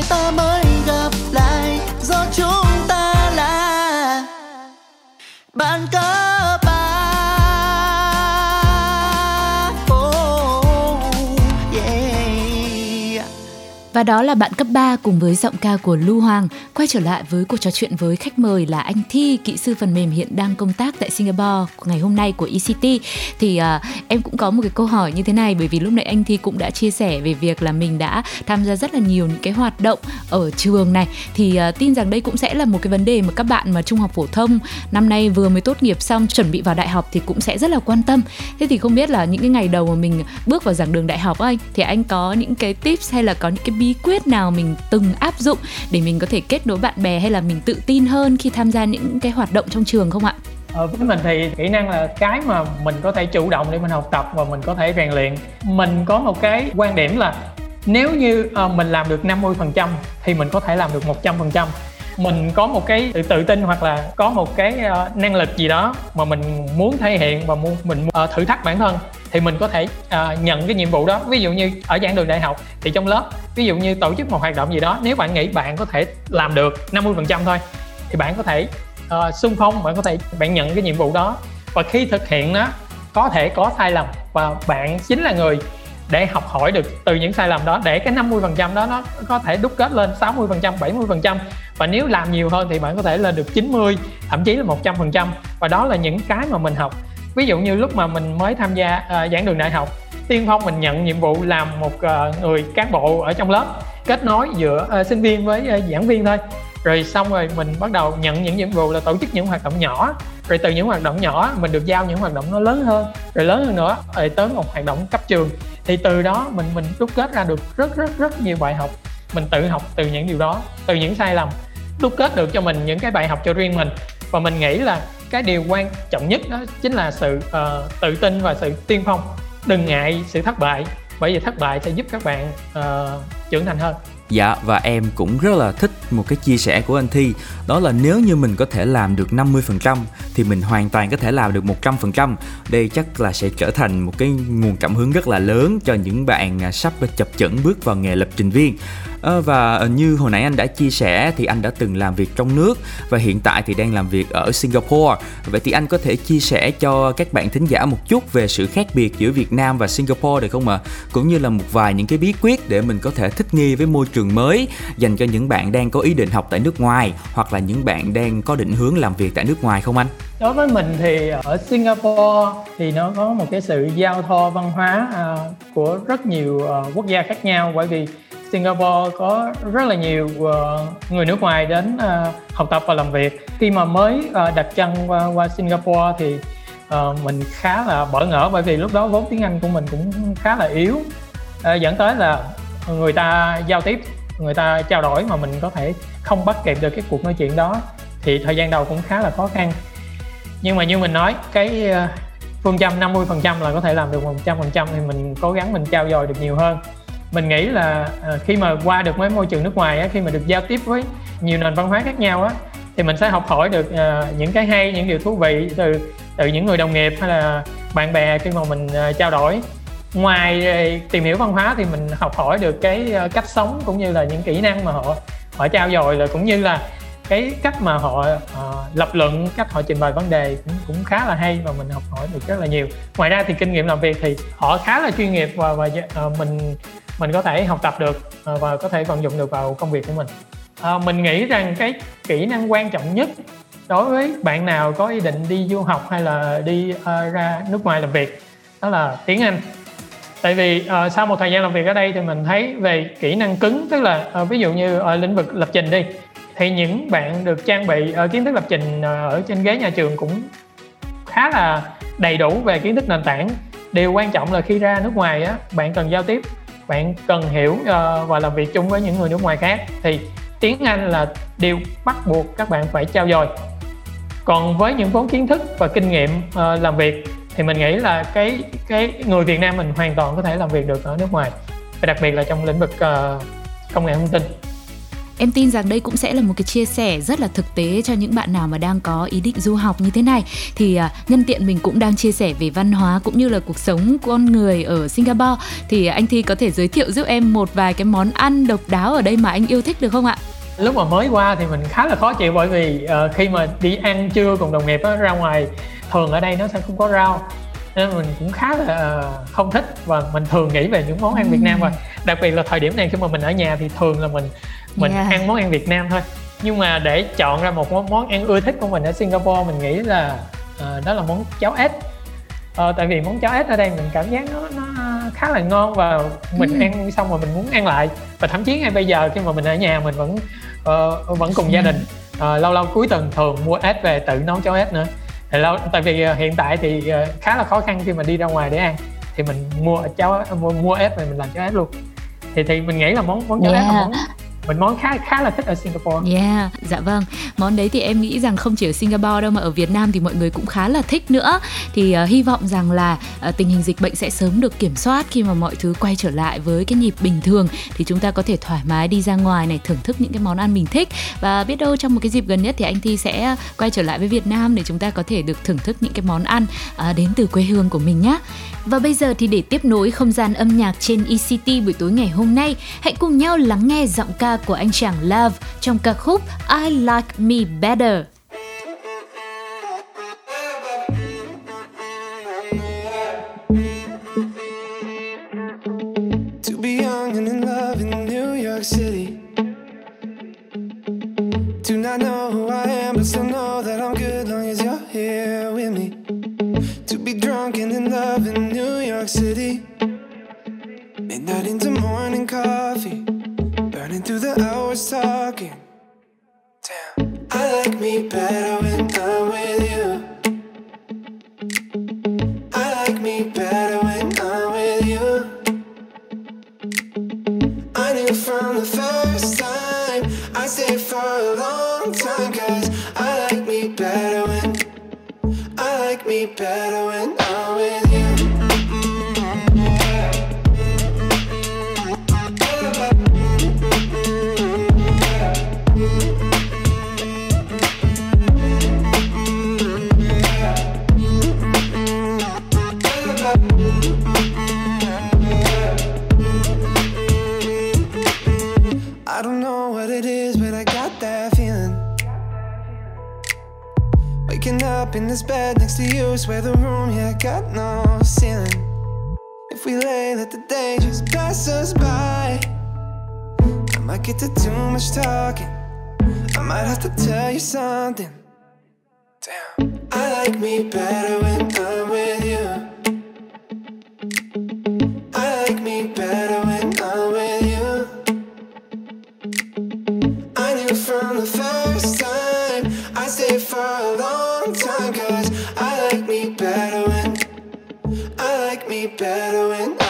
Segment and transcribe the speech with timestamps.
[0.09, 4.23] Ta mới gặp lại do chúng ta là
[5.53, 6.24] bạn cấp
[13.95, 16.99] Và đó là bạn cấp 3 cùng với giọng ca của Lưu Hoàng quay trở
[16.99, 20.11] lại với cuộc trò chuyện với khách mời là anh Thi, kỹ sư phần mềm
[20.11, 23.03] hiện đang công tác tại Singapore ngày hôm nay của ECT.
[23.39, 25.93] Thì uh, em cũng có một cái câu hỏi như thế này bởi vì lúc
[25.93, 28.93] nãy anh Thi cũng đã chia sẻ về việc là mình đã tham gia rất
[28.93, 32.37] là nhiều những cái hoạt động ở trường này thì uh, tin rằng đây cũng
[32.37, 34.59] sẽ là một cái vấn đề mà các bạn mà trung học phổ thông
[34.91, 37.57] năm nay vừa mới tốt nghiệp xong chuẩn bị vào đại học thì cũng sẽ
[37.57, 38.21] rất là quan tâm.
[38.59, 41.07] Thế thì không biết là những cái ngày đầu mà mình bước vào giảng đường
[41.07, 43.95] đại học anh thì anh có những cái tips hay là có những cái bí
[44.03, 45.57] quyết nào mình từng áp dụng
[45.91, 48.49] để mình có thể kết nối bạn bè hay là mình tự tin hơn khi
[48.49, 50.35] tham gia những cái hoạt động trong trường không ạ?
[50.73, 53.79] Ờ, với mình thì kỹ năng là cái mà mình có thể chủ động để
[53.79, 57.17] mình học tập và mình có thể rèn luyện mình có một cái quan điểm
[57.17, 57.35] là
[57.85, 59.87] nếu như uh, mình làm được 50%
[60.23, 61.67] thì mình có thể làm được 100%
[62.17, 65.57] mình có một cái tự tự tin hoặc là có một cái uh, năng lực
[65.57, 68.97] gì đó mà mình muốn thể hiện và muốn mình uh, thử thách bản thân
[69.31, 71.21] thì mình có thể uh, nhận cái nhiệm vụ đó.
[71.27, 74.13] Ví dụ như ở giảng đường đại học thì trong lớp ví dụ như tổ
[74.15, 77.39] chức một hoạt động gì đó nếu bạn nghĩ bạn có thể làm được 50%
[77.45, 77.59] thôi
[78.09, 78.67] thì bạn có thể
[79.05, 81.37] uh, xung phong bạn có thể bạn nhận cái nhiệm vụ đó.
[81.73, 82.67] Và khi thực hiện nó
[83.13, 85.59] có thể có sai lầm và bạn chính là người
[86.09, 89.39] để học hỏi được từ những sai lầm đó để cái 50% đó nó có
[89.39, 91.37] thể đúc kết lên 60%, 70%
[91.77, 93.97] và nếu làm nhiều hơn thì bạn có thể lên được 90
[94.29, 95.27] thậm chí là 100%
[95.59, 96.95] và đó là những cái mà mình học.
[97.35, 99.89] Ví dụ như lúc mà mình mới tham gia uh, giảng đường đại học
[100.27, 103.65] tiên phong mình nhận nhiệm vụ làm một uh, người cán bộ ở trong lớp
[104.05, 106.37] kết nối giữa uh, sinh viên với uh, giảng viên thôi.
[106.83, 109.63] Rồi xong rồi mình bắt đầu nhận những nhiệm vụ là tổ chức những hoạt
[109.63, 110.13] động nhỏ.
[110.47, 113.05] Rồi từ những hoạt động nhỏ mình được giao những hoạt động nó lớn hơn
[113.33, 115.49] rồi lớn hơn nữa rồi tới một hoạt động cấp trường
[115.85, 118.89] thì từ đó mình mình đúc kết ra được rất rất rất nhiều bài học.
[119.33, 121.49] Mình tự học từ những điều đó từ những sai lầm
[122.01, 123.89] đúc kết được cho mình những cái bài học cho riêng mình.
[124.31, 128.15] Và mình nghĩ là cái điều quan trọng nhất đó chính là sự uh, tự
[128.15, 129.21] tin và sự tiên phong.
[129.65, 130.85] Đừng ngại sự thất bại
[131.19, 133.95] bởi vì thất bại sẽ giúp các bạn uh, trưởng thành hơn.
[134.29, 137.33] Dạ và em cũng rất là thích một cái chia sẻ của anh Thi.
[137.67, 139.97] Đó là nếu như mình có thể làm được 50%
[140.33, 142.35] Thì mình hoàn toàn có thể làm được 100%
[142.69, 145.93] Đây chắc là sẽ trở thành một cái nguồn cảm hứng rất là lớn Cho
[145.93, 148.77] những bạn à, sắp chập chững bước vào nghề lập trình viên
[149.25, 152.15] à, Và ờ, như hồi nãy anh đã chia sẻ Thì anh đã từng làm
[152.15, 155.15] việc trong nước Và hiện tại thì đang làm việc ở Singapore
[155.45, 158.47] Vậy thì anh có thể chia sẻ cho các bạn thính giả một chút Về
[158.47, 160.79] sự khác biệt giữa Việt Nam và Singapore được không ạ?
[160.83, 160.89] À?
[161.11, 163.75] Cũng như là một vài những cái bí quyết để mình có thể thích nghi
[163.75, 164.67] với môi trường mới
[164.97, 167.85] dành cho những bạn đang có ý định học tại nước ngoài hoặc là những
[167.85, 170.07] bạn đang có định hướng làm việc tại nước ngoài không anh?
[170.39, 174.71] Đối với mình thì ở Singapore thì nó có một cái sự giao thoa văn
[174.71, 178.07] hóa uh, của rất nhiều uh, quốc gia khác nhau bởi vì
[178.51, 183.11] Singapore có rất là nhiều ờ, người nước ngoài đến ờ, học tập và làm
[183.11, 183.47] việc.
[183.59, 186.35] Khi mà mới ờ, đặt chân qua, qua Singapore thì
[187.23, 190.35] mình khá là bỡ ngỡ bởi vì lúc đó vốn tiếng Anh của mình cũng
[190.35, 191.01] khá là yếu.
[191.79, 192.43] Dẫn tới là
[192.89, 193.99] người ta giao tiếp
[194.39, 195.93] người ta trao đổi mà mình có thể
[196.23, 197.81] không bắt kịp được cái cuộc nói chuyện đó
[198.21, 199.71] thì thời gian đầu cũng khá là khó khăn.
[200.61, 201.93] Nhưng mà như mình nói cái
[202.63, 206.09] phương châm 50% là có thể làm được 100% thì mình cố gắng mình trao
[206.09, 206.77] dồi được nhiều hơn
[207.35, 210.21] mình nghĩ là ờ, khi mà qua được mấy môi trường nước ngoài á, khi
[210.21, 211.03] mà được giao tiếp với
[211.41, 212.51] nhiều nền văn hóa khác nhau á
[212.97, 216.13] thì mình sẽ học hỏi được ờ, những cái hay những điều thú vị từ
[216.37, 217.63] từ những người đồng nghiệp hay là
[217.93, 219.61] bạn bè khi mà mình ờ, trao đổi.
[220.13, 224.11] Ngoài tìm hiểu văn hóa thì mình học hỏi được cái cách sống cũng như
[224.11, 225.15] là những kỹ năng mà họ
[225.57, 226.81] họ trao dồi là cũng như là
[227.29, 231.03] cái cách mà họ uh, lập luận cách họ trình bày vấn đề cũng cũng
[231.03, 232.87] khá là hay và mình học hỏi được rất là nhiều.
[233.17, 235.89] Ngoài ra thì kinh nghiệm làm việc thì họ khá là chuyên nghiệp và và
[236.25, 236.75] uh, mình
[237.19, 239.91] mình có thể học tập được ờ, và có thể vận dụng được vào công
[239.91, 240.27] việc của mình.
[240.81, 241.93] À, mình nghĩ rằng cái
[242.27, 243.29] kỹ năng quan trọng nhất
[243.87, 247.61] đối với bạn nào có ý định đi du học hay là đi uh, ra
[247.69, 248.41] nước ngoài làm việc
[248.81, 249.57] đó là tiếng anh.
[250.41, 253.09] Tại vì uh, sau một thời gian làm việc ở đây thì mình thấy về
[253.19, 256.05] kỹ năng cứng tức là uh, ví dụ như ở lĩnh vực lập trình đi
[256.55, 259.77] thì những bạn được trang bị uh, kiến thức lập trình uh, ở trên ghế
[259.77, 260.41] nhà trường cũng
[261.25, 261.81] khá là
[262.17, 263.49] đầy đủ về kiến thức nền tảng.
[263.91, 266.41] Điều quan trọng là khi ra nước ngoài á bạn cần giao tiếp
[266.87, 267.87] bạn cần hiểu uh,
[268.27, 270.19] và làm việc chung với những người nước ngoài khác thì
[270.59, 271.27] tiếng anh là
[271.57, 273.47] điều bắt buộc các bạn phải trao dồi.
[274.45, 277.25] Còn với những vốn kiến thức và kinh nghiệm uh, làm việc
[277.55, 280.69] thì mình nghĩ là cái cái người Việt Nam mình hoàn toàn có thể làm
[280.69, 281.51] việc được ở nước ngoài
[282.01, 283.43] và đặc biệt là trong lĩnh vực uh,
[283.93, 284.41] công nghệ thông tin.
[285.37, 288.01] Em tin rằng đây cũng sẽ là một cái chia sẻ rất là thực tế
[288.01, 290.43] cho những bạn nào mà đang có ý định du học như thế này.
[290.75, 293.59] Thì à, nhân tiện mình cũng đang chia sẻ về văn hóa cũng như là
[293.59, 297.53] cuộc sống con người ở Singapore thì anh Thi có thể giới thiệu giúp em
[297.53, 300.25] một vài cái món ăn độc đáo ở đây mà anh yêu thích được không
[300.25, 300.37] ạ?
[300.77, 303.67] Lúc mà mới qua thì mình khá là khó chịu bởi vì uh, khi mà
[303.81, 305.67] đi ăn trưa cùng đồng nghiệp á, ra ngoài
[306.11, 307.41] thường ở đây nó sẽ không có rau
[307.95, 311.35] nên mình cũng khá là uh, không thích và mình thường nghĩ về những món
[311.35, 311.91] ăn Việt Nam và
[312.25, 314.43] đặc biệt là thời điểm này khi mà mình ở nhà thì thường là mình
[314.95, 315.31] mình yeah.
[315.31, 316.21] ăn món ăn Việt Nam thôi.
[316.61, 319.63] Nhưng mà để chọn ra một món, món ăn ưa thích của mình ở Singapore
[319.67, 320.35] mình nghĩ là
[320.75, 321.91] uh, đó là món cháo ếch.
[321.91, 324.83] Uh, tại vì món cháo ếch ở đây mình cảm giác nó nó
[325.33, 326.19] khá là ngon và
[326.57, 326.81] mình ừ.
[326.81, 328.09] ăn xong rồi mình muốn ăn lại.
[328.39, 331.53] Và thậm chí ngay bây giờ khi mà mình ở nhà mình vẫn uh, vẫn
[331.55, 332.05] cùng gia đình.
[332.33, 335.05] Uh, lâu lâu cuối tuần thường mua ếch về tự nấu cháo ếch nữa.
[335.51, 338.23] Thì lâu tại vì uh, hiện tại thì uh, khá là khó khăn khi mà
[338.23, 338.95] đi ra ngoài để ăn.
[339.35, 341.87] Thì mình mua cháo mua mua ếch mình làm cháo ếch luôn.
[342.55, 343.85] Thì thì mình nghĩ là món món cháo yeah.
[343.85, 344.11] ếch là món
[344.67, 346.31] mình món khá khá là thích ở Singapore.
[346.31, 347.23] Yeah, dạ vâng.
[347.57, 350.11] Món đấy thì em nghĩ rằng không chỉ ở Singapore đâu mà ở Việt Nam
[350.11, 351.59] thì mọi người cũng khá là thích nữa.
[351.93, 353.17] Thì uh, hy vọng rằng là
[353.49, 356.15] uh, tình hình dịch bệnh sẽ sớm được kiểm soát khi mà mọi thứ quay
[356.15, 359.21] trở lại với cái nhịp bình thường thì chúng ta có thể thoải mái đi
[359.21, 361.09] ra ngoài này thưởng thức những cái món ăn mình thích
[361.41, 364.01] và biết đâu trong một cái dịp gần nhất thì anh Thi sẽ quay trở
[364.01, 366.43] lại với Việt Nam để chúng ta có thể được thưởng thức những cái món
[366.43, 368.37] ăn uh, đến từ quê hương của mình nhé.
[368.85, 372.11] Và bây giờ thì để tiếp nối không gian âm nhạc trên ECT buổi tối
[372.11, 375.99] ngày hôm nay, hãy cùng nhau lắng nghe giọng ca của anh chàng Love trong
[375.99, 376.41] ca khúc
[376.85, 378.25] I Like Me Better.
[391.87, 394.99] Do not know who I am, but still know that I'm good long as you're
[395.09, 396.09] here with me.
[397.05, 399.83] To be drunk and in love in New York City.
[401.19, 403.44] Midnight into morning coffee.
[404.23, 405.75] Through the hours talking.
[406.87, 407.47] Damn.
[407.51, 410.23] I like me better when I'm with you.
[412.73, 415.27] I like me better when I'm with you.
[417.95, 420.23] I knew from the first time
[420.55, 422.53] I stayed for a long time.
[422.53, 424.75] Cause I like me better when
[425.77, 427.44] I like me better when
[450.15, 451.93] it is, but I got that feeling.
[454.47, 458.81] Waking up in this bed next to you, swear the room, yeah, got no ceiling.
[459.71, 462.61] If we lay, let the day just pass us by.
[463.59, 465.67] I might get to too much talking.
[466.57, 468.31] I might have to tell you something.
[469.41, 470.07] Damn.
[470.13, 472.04] I like me better when I'm
[481.35, 485.13] the first time I stayed for a long time.
[485.13, 487.37] Cause I like me better when
[488.39, 490.04] I like me better when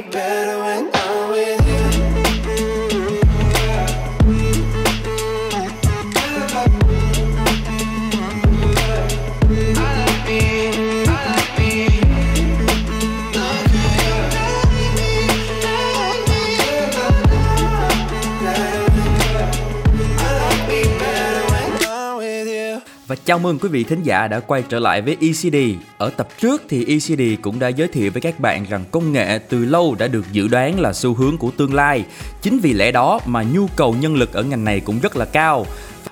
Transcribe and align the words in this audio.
better 0.00 0.57
chào 23.28 23.38
mừng 23.38 23.58
quý 23.58 23.68
vị 23.68 23.84
thính 23.84 24.02
giả 24.02 24.28
đã 24.28 24.40
quay 24.40 24.62
trở 24.68 24.78
lại 24.78 25.02
với 25.02 25.16
ECD. 25.20 25.56
Ở 25.98 26.10
tập 26.10 26.28
trước 26.40 26.62
thì 26.68 26.84
ECD 26.84 27.42
cũng 27.42 27.58
đã 27.58 27.68
giới 27.68 27.88
thiệu 27.88 28.10
với 28.10 28.20
các 28.22 28.40
bạn 28.40 28.64
rằng 28.68 28.84
công 28.90 29.12
nghệ 29.12 29.38
từ 29.38 29.64
lâu 29.64 29.96
đã 29.98 30.08
được 30.08 30.24
dự 30.32 30.48
đoán 30.48 30.80
là 30.80 30.92
xu 30.92 31.14
hướng 31.14 31.38
của 31.38 31.50
tương 31.50 31.74
lai. 31.74 32.04
Chính 32.42 32.58
vì 32.58 32.72
lẽ 32.72 32.92
đó 32.92 33.20
mà 33.26 33.42
nhu 33.42 33.66
cầu 33.76 33.96
nhân 34.00 34.16
lực 34.16 34.32
ở 34.32 34.42
ngành 34.42 34.64
này 34.64 34.80
cũng 34.80 34.98
rất 35.02 35.16
là 35.16 35.24
cao. 35.24 35.66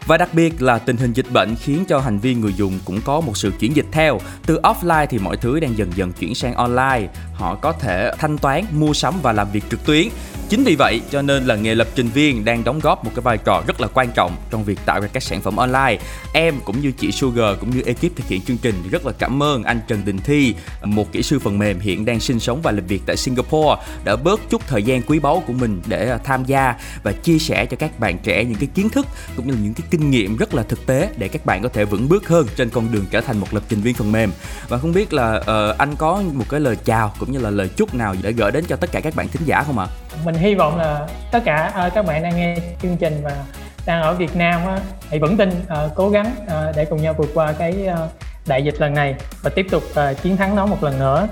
Và 0.07 0.16
đặc 0.16 0.34
biệt 0.34 0.62
là 0.62 0.78
tình 0.78 0.97
hình 0.97 1.12
dịch 1.12 1.30
bệnh 1.32 1.55
khiến 1.57 1.84
cho 1.89 1.99
hành 1.99 2.18
vi 2.18 2.34
người 2.34 2.55
dùng 2.55 2.78
cũng 2.84 3.01
có 3.01 3.20
một 3.20 3.37
sự 3.37 3.53
chuyển 3.61 3.76
dịch 3.76 3.87
theo. 3.93 4.20
Từ 4.47 4.61
offline 4.62 5.07
thì 5.07 5.18
mọi 5.18 5.37
thứ 5.37 5.61
đang 5.61 5.78
dần 5.78 5.93
dần 5.97 6.12
chuyển 6.12 6.34
sang 6.34 6.55
online. 6.55 7.09
Họ 7.34 7.55
có 7.55 7.72
thể 7.72 8.11
thanh 8.18 8.39
toán, 8.39 8.64
mua 8.72 8.93
sắm 8.93 9.14
và 9.22 9.32
làm 9.32 9.51
việc 9.53 9.64
trực 9.70 9.87
tuyến. 9.87 10.09
Chính 10.49 10.64
vì 10.64 10.76
vậy 10.78 11.01
cho 11.11 11.22
nên 11.22 11.47
là 11.47 11.57
nghề 11.57 11.74
lập 11.74 11.89
trình 11.95 12.09
viên 12.09 12.45
đang 12.45 12.64
đóng 12.64 12.80
góp 12.80 13.05
một 13.05 13.11
cái 13.14 13.22
vai 13.22 13.39
trò 13.39 13.62
rất 13.66 13.80
là 13.80 13.89
quan 13.95 14.09
trọng 14.14 14.37
trong 14.51 14.64
việc 14.64 14.78
tạo 14.87 15.01
ra 15.01 15.09
các 15.12 15.22
sản 15.22 15.41
phẩm 15.41 15.57
online. 15.57 15.99
Em 16.32 16.55
cũng 16.64 16.80
như 16.80 16.93
chị 16.93 17.12
Sugar 17.12 17.59
cũng 17.61 17.70
như 17.70 17.82
ekip 17.82 18.16
thực 18.16 18.26
hiện 18.28 18.41
chương 18.43 18.59
trình 18.59 18.74
rất 18.91 19.07
là 19.07 19.12
cảm 19.12 19.43
ơn 19.43 19.62
anh 19.62 19.80
Trần 19.89 20.05
Đình 20.05 20.18
Thi, 20.18 20.55
một 20.82 21.12
kỹ 21.12 21.22
sư 21.22 21.39
phần 21.39 21.59
mềm 21.59 21.80
hiện 21.80 22.05
đang 22.05 22.20
sinh 22.20 22.41
sống 22.41 22.62
và 22.62 22.72
làm 22.72 22.87
việc 22.87 23.03
tại 23.07 23.16
Singapore 23.16 23.82
đã 24.05 24.16
bớt 24.16 24.41
chút 24.51 24.62
thời 24.66 24.82
gian 24.82 25.03
quý 25.03 25.18
báu 25.18 25.43
của 25.47 25.53
mình 25.53 25.82
để 25.87 26.18
tham 26.24 26.45
gia 26.45 26.74
và 27.03 27.12
chia 27.12 27.39
sẻ 27.39 27.66
cho 27.66 27.76
các 27.76 28.01
bạn 28.01 28.18
trẻ 28.22 28.45
những 28.45 28.59
cái 28.59 28.68
kiến 28.74 28.89
thức 28.89 29.07
cũng 29.37 29.47
như 29.47 29.53
là 29.53 29.59
những 29.62 29.74
cái 29.74 29.86
kinh 29.91 30.11
nghiệm 30.11 30.37
rất 30.37 30.55
là 30.55 30.62
thực 30.62 30.87
tế 30.87 31.09
để 31.16 31.28
các 31.28 31.47
bạn 31.47 31.62
có 31.62 31.68
thể 31.68 31.84
vững 31.84 32.09
bước 32.09 32.28
hơn 32.28 32.47
trên 32.57 32.70
con 32.70 32.93
đường 32.93 33.05
trở 33.11 33.20
thành 33.20 33.39
một 33.39 33.55
lập 33.55 33.62
trình 33.68 33.80
viên 33.80 33.95
phần 33.95 34.12
mềm. 34.12 34.32
Và 34.68 34.78
không 34.78 34.93
biết 34.93 35.12
là 35.12 35.37
uh, 35.37 35.78
anh 35.78 35.97
có 35.97 36.22
một 36.34 36.45
cái 36.51 36.61
lời 36.61 36.76
chào 36.84 37.12
cũng 37.18 37.32
như 37.32 37.39
là 37.39 37.51
lời 37.51 37.70
chúc 37.76 37.95
nào 37.95 38.14
để 38.22 38.32
gửi 38.32 38.53
đến 38.53 38.64
cho 38.68 38.76
tất 38.76 38.93
cả 38.93 39.01
các 39.01 39.16
bạn 39.16 39.28
thính 39.28 39.43
giả 39.47 39.62
không 39.62 39.78
ạ? 39.78 39.87
mình 40.24 40.34
hy 40.34 40.55
vọng 40.55 40.78
là 40.78 41.09
tất 41.32 41.41
cả 41.45 41.87
uh, 41.87 41.95
các 41.95 42.07
bạn 42.07 42.22
đang 42.22 42.37
nghe 42.37 42.57
chương 42.82 42.97
trình 42.97 43.20
và 43.24 43.45
đang 43.87 44.03
ở 44.03 44.14
Việt 44.14 44.37
Nam 44.37 44.61
uh, 44.64 44.82
hãy 45.11 45.18
vững 45.18 45.37
tin 45.37 45.49
uh, 45.49 45.93
cố 45.95 46.11
gắng 46.11 46.34
uh, 46.45 46.76
để 46.76 46.84
cùng 46.84 47.03
nhau 47.03 47.14
vượt 47.18 47.30
qua 47.34 47.53
cái 47.53 47.89
uh, 47.93 48.11
đại 48.47 48.64
dịch 48.64 48.80
lần 48.80 48.95
này 48.95 49.14
và 49.43 49.51
tiếp 49.51 49.66
tục 49.70 49.82
uh, 49.91 50.22
chiến 50.22 50.37
thắng 50.37 50.57
nó 50.57 50.66
một 50.66 50.82
lần 50.82 50.99
nữa 50.99 51.28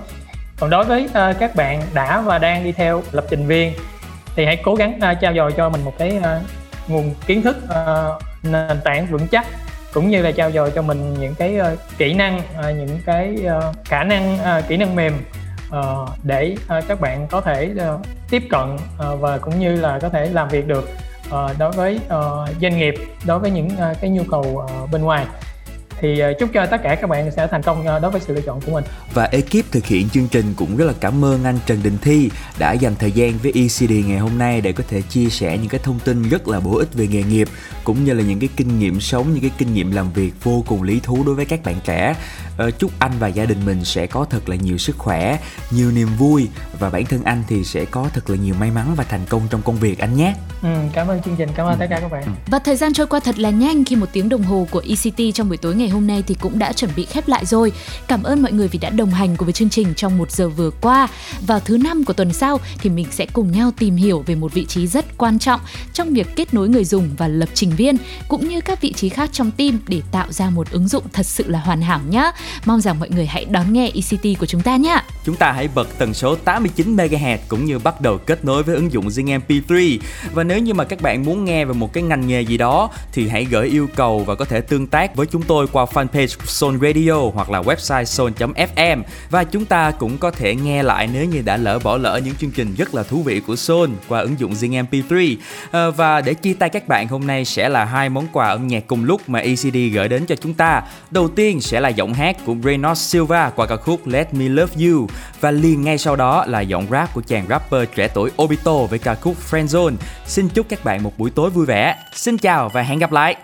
còn 0.59 0.71
đối 0.71 0.85
với 0.85 1.05
uh, 1.05 1.39
các 1.39 1.57
bạn 1.57 1.83
đã 1.95 2.21
và 2.21 2.39
đang 2.39 2.65
đi 2.65 2.73
theo 2.73 3.03
lập 3.13 3.25
trình 3.31 3.47
viên 3.47 3.73
thì 4.37 4.45
hãy 4.45 4.57
cố 4.65 4.75
gắng 4.75 4.99
uh, 5.13 5.21
trao 5.21 5.35
dồi 5.35 5.53
cho 5.53 5.69
mình 5.69 5.85
một 5.85 5.95
cái 5.99 6.19
uh, 6.19 6.25
nguồn 6.91 7.15
kiến 7.27 7.43
thức 7.43 7.57
uh, 7.65 8.23
nền 8.45 8.81
tảng 8.85 9.07
vững 9.07 9.29
chắc 9.29 9.47
cũng 9.93 10.11
như 10.11 10.23
là 10.23 10.33
trao 10.33 10.51
dồi 10.51 10.71
cho 10.71 10.83
mình 10.83 11.15
những 11.21 11.35
cái 11.35 11.59
uh, 11.61 11.79
kỹ 11.99 12.15
năng 12.15 12.39
uh, 12.39 12.77
những 12.77 13.01
cái 13.07 13.37
uh, 13.59 13.75
khả 13.85 14.05
năng 14.05 14.35
uh, 14.35 14.69
kỹ 14.69 14.77
năng 14.77 14.97
mềm 14.97 15.15
uh, 15.69 16.09
để 16.23 16.57
uh, 16.79 16.85
các 16.89 17.01
bạn 17.01 17.27
có 17.31 17.41
thể 17.41 17.71
uh, 17.95 18.01
tiếp 18.31 18.43
cận 18.51 18.75
uh, 18.75 19.21
và 19.21 19.39
cũng 19.39 19.61
như 19.61 19.77
là 19.77 19.99
có 19.99 20.09
thể 20.09 20.27
làm 20.27 20.49
việc 20.49 20.67
được 20.67 20.89
uh, 21.29 21.59
đối 21.59 21.73
với 21.73 22.01
uh, 22.07 22.49
doanh 22.63 22.79
nghiệp 22.79 22.95
đối 23.27 23.39
với 23.39 23.51
những 23.51 23.67
uh, 23.67 24.01
cái 24.01 24.11
nhu 24.11 24.23
cầu 24.31 24.67
uh, 24.83 24.91
bên 24.91 25.03
ngoài 25.03 25.27
thì 26.05 26.23
uh, 26.31 26.39
chúc 26.39 26.51
cho 26.55 26.67
tất 26.67 26.83
cả 26.83 26.95
các 26.95 27.07
bạn 27.07 27.31
sẽ 27.31 27.47
thành 27.47 27.63
công 27.63 27.81
uh, 27.81 28.03
đối 28.03 28.11
với 28.11 28.21
sự 28.21 28.35
lựa 28.35 28.41
chọn 28.41 28.61
của 28.61 28.73
mình. 28.73 28.85
Và 29.15 29.25
ekip 29.25 29.73
thực 29.73 29.87
hiện 29.87 30.09
chương 30.09 30.29
trình 30.29 30.55
cũng 30.57 30.77
rất 30.77 30.85
là 30.85 30.93
cảm 31.01 31.25
ơn 31.25 31.45
anh 31.45 31.59
Trần 31.67 31.83
Đình 31.83 31.99
Thi 32.03 32.31
đã 32.59 32.73
dành 32.73 32.95
thời 32.99 33.13
gian 33.13 33.39
với 33.43 33.53
ECD 33.55 33.93
ngày 34.07 34.19
hôm 34.19 34.39
nay 34.39 34.61
để 34.61 34.73
có 34.73 34.85
thể 34.89 35.03
chia 35.03 35.29
sẻ 35.29 35.59
những 35.59 35.69
cái 35.69 35.81
thông 35.85 35.99
tin 35.99 36.29
rất 36.29 36.49
là 36.49 36.61
bổ 36.61 36.77
ích 36.77 36.95
về 36.95 37.07
nghề 37.07 37.23
nghiệp 37.23 37.49
cũng 37.85 38.05
như 38.05 38.13
là 38.13 38.23
những 38.23 38.41
cái 38.41 38.49
kinh 38.57 38.79
nghiệm 38.79 39.01
sống 39.01 39.33
những 39.33 39.41
cái 39.41 39.51
kinh 39.59 39.75
nghiệm 39.75 39.93
làm 39.93 40.13
việc 40.13 40.33
vô 40.43 40.65
cùng 40.67 40.83
lý 40.83 41.01
thú 41.01 41.23
đối 41.27 41.35
với 41.35 41.45
các 41.45 41.65
bạn 41.65 41.77
trẻ. 41.85 42.15
Uh, 42.67 42.79
chúc 42.79 42.91
anh 42.99 43.13
và 43.19 43.29
gia 43.29 43.45
đình 43.45 43.59
mình 43.65 43.85
sẽ 43.85 44.07
có 44.07 44.27
thật 44.31 44.49
là 44.49 44.57
nhiều 44.57 44.79
sức 44.79 44.99
khỏe 44.99 45.39
nhiều 45.71 45.91
niềm 45.91 46.09
vui 46.19 46.49
và 46.79 46.91
bản 46.91 47.05
thân 47.05 47.23
anh 47.25 47.43
thì 47.49 47.65
sẽ 47.65 47.85
có 47.85 48.09
thật 48.15 48.31
là 48.31 48.37
nhiều 48.37 48.55
may 48.61 48.71
mắn 48.71 48.95
và 48.97 49.05
thành 49.05 49.21
công 49.29 49.43
trong 49.51 49.63
công 49.63 49.77
việc 49.77 49.99
anh 49.99 50.17
nhé. 50.17 50.35
Ừ, 50.63 50.69
cảm 50.93 51.09
ơn 51.09 51.23
chương 51.23 51.37
trình 51.37 51.49
cảm 51.57 51.67
ơn 51.67 51.73
ừ. 51.73 51.77
tất 51.81 51.87
cả 51.91 52.01
các 52.01 52.11
bạn. 52.11 52.25
Và 52.47 52.59
thời 52.59 52.77
gian 52.77 52.93
trôi 52.93 53.07
qua 53.07 53.21
thật 53.21 53.39
là 53.39 53.51
nhanh 53.51 53.85
khi 53.85 53.97
một 53.97 54.07
tiếng 54.13 54.29
đồng 54.29 54.43
hồ 54.43 54.67
của 54.71 54.83
ECT 54.89 55.35
trong 55.35 55.49
buổi 55.49 55.57
tối 55.57 55.75
ngày 55.75 55.89
hôm 55.89 55.94
hôm 55.95 56.07
nay 56.07 56.23
thì 56.27 56.35
cũng 56.41 56.59
đã 56.59 56.73
chuẩn 56.73 56.91
bị 56.97 57.05
khép 57.05 57.29
lại 57.29 57.47
rồi 57.47 57.73
cảm 58.09 58.23
ơn 58.23 58.43
mọi 58.43 58.53
người 58.53 58.69
vì 58.69 58.79
đã 58.79 58.91
đồng 58.91 59.11
hành 59.11 59.37
cùng 59.37 59.47
với 59.47 59.53
chương 59.53 59.71
trình 59.71 59.95
trong 59.95 60.19
một 60.19 60.31
giờ 60.31 60.49
vừa 60.49 60.71
qua 60.71 61.09
vào 61.47 61.61
thứ 61.61 61.77
năm 61.77 62.05
của 62.05 62.13
tuần 62.13 62.33
sau 62.33 62.61
thì 62.79 62.91
mình 62.91 63.07
sẽ 63.11 63.27
cùng 63.33 63.53
nhau 63.53 63.71
tìm 63.79 63.97
hiểu 63.97 64.23
về 64.27 64.35
một 64.35 64.53
vị 64.53 64.65
trí 64.65 64.87
rất 64.87 65.19
quan 65.19 65.39
trọng 65.39 65.61
trong 65.93 66.09
việc 66.09 66.27
kết 66.37 66.55
nối 66.55 66.69
người 66.69 66.85
dùng 66.85 67.11
và 67.17 67.29
lập 67.29 67.49
trình 67.55 67.71
viên, 67.77 67.97
cũng 68.29 68.49
như 68.49 68.61
các 68.61 68.81
vị 68.81 68.93
trí 68.93 69.09
khác 69.09 69.31
trong 69.33 69.51
team 69.51 69.79
để 69.89 70.03
tạo 70.13 70.33
ra 70.33 70.51
một 70.51 70.71
ứng 70.71 70.89
dụng 70.89 71.05
thật 71.13 71.27
sự 71.27 71.45
là 71.49 71.59
hoàn 71.59 71.83
hảo 71.83 72.01
nhé 72.09 72.33
Mong 72.65 72.81
rằng 72.81 73.01
mọi 73.01 73.11
người 73.11 73.27
hãy 73.27 73.45
đón 73.45 73.73
nghe 73.73 73.89
ICT 73.89 74.41
của 74.41 74.47
chúng 74.47 74.61
ta 74.61 74.77
nhé. 74.77 75.03
Chúng 75.25 75.37
ta 75.37 75.53
hãy 75.53 75.69
bật 75.75 75.99
tần 75.99 76.15
số 76.15 76.37
89 76.37 76.97
MHz 76.97 77.39
cũng 77.49 77.65
như 77.65 77.79
bắt 77.79 78.01
đầu 78.01 78.19
kết 78.19 78.45
nối 78.45 78.63
với 78.63 78.75
ứng 78.75 78.93
dụng 78.93 79.09
Zing 79.09 79.41
MP3. 79.41 79.99
Và 80.33 80.45
nếu 80.45 80.59
như 80.59 80.75
mà 80.75 80.85
các 80.85 81.01
bạn 81.01 81.25
muốn 81.25 81.45
nghe 81.45 81.65
về 81.65 81.75
một 81.75 81.93
cái 81.93 82.03
ngành 82.03 82.27
nghề 82.27 82.41
gì 82.41 82.57
đó 82.57 82.91
thì 83.13 83.29
hãy 83.29 83.45
gửi 83.45 83.69
yêu 83.69 83.89
cầu 83.97 84.25
và 84.25 84.35
có 84.35 84.45
thể 84.45 84.61
tương 84.61 84.87
tác 84.87 85.17
với 85.17 85.27
chúng 85.27 85.43
tôi 85.43 85.67
qua 85.75 85.85
fanpage 85.85 86.37
Soul 86.45 86.77
Radio 86.83 87.31
hoặc 87.35 87.51
là 87.51 87.63
website 87.63 88.05
Soul.fm 88.05 89.03
và 89.31 89.45
chúng 89.45 89.65
ta 89.65 89.91
cũng 89.91 90.19
có 90.19 90.31
thể 90.31 90.55
nghe 90.55 90.83
lại 90.83 91.09
nếu 91.13 91.25
như 91.25 91.43
đã 91.43 91.57
lỡ 91.57 91.79
bỏ 91.79 91.97
lỡ 91.97 92.21
những 92.25 92.35
chương 92.35 92.51
trình 92.51 92.75
rất 92.75 92.95
là 92.95 93.03
thú 93.03 93.23
vị 93.23 93.41
của 93.41 93.57
Soul 93.57 93.91
qua 94.09 94.21
ứng 94.21 94.39
dụng 94.39 94.53
Zing 94.53 94.85
MP3. 94.85 95.37
À, 95.37 95.71
ờ, 95.71 95.91
và 95.91 96.21
để 96.21 96.35
chia 96.35 96.55
tay 96.55 96.69
các 96.69 96.89
bạn 96.89 97.09
hôm 97.09 97.27
nay 97.27 97.45
sẽ 97.45 97.69
là 97.69 97.85
hai 97.85 98.09
món 98.09 98.27
quà 98.33 98.49
âm 98.49 98.67
nhạc 98.67 98.87
cùng 98.87 99.05
lúc 99.05 99.29
mà 99.29 99.39
ECD 99.39 99.77
gửi 99.93 100.09
đến 100.09 100.27
cho 100.27 100.37
chúng 100.37 100.55
ta. 100.55 100.83
Đầu 101.11 101.29
tiên 101.29 101.61
sẽ 101.61 101.81
là 101.81 101.89
giọng 101.89 102.15
hát 102.15 102.37
của 102.45 102.55
Reynolds 102.65 103.01
Silva 103.01 103.51
qua 103.51 103.67
ca 103.67 103.77
khúc 103.77 104.07
Let 104.07 104.35
Me 104.35 104.49
Love 104.49 104.87
You 104.87 105.07
và 105.41 105.51
liền 105.51 105.83
ngay 105.83 105.99
sau 105.99 106.17
đó 106.17 106.45
là 106.49 106.61
giọng 106.61 106.87
rap 106.91 107.15
của 107.15 107.23
chàng 107.27 107.47
rapper 107.49 107.89
trẻ 107.95 108.09
tuổi 108.15 108.31
Obito 108.43 108.77
với 108.91 108.99
ca 108.99 109.15
khúc 109.15 109.37
Friendzone. 109.51 109.95
Xin 110.27 110.49
chúc 110.49 110.67
các 110.69 110.85
bạn 110.85 111.03
một 111.03 111.19
buổi 111.19 111.31
tối 111.31 111.51
vui 111.51 111.67
vẻ. 111.67 111.97
Xin 112.13 112.39
chào 112.39 112.69
và 112.69 112.83
hẹn 112.83 112.99
gặp 112.99 113.13
lại. 113.13 113.37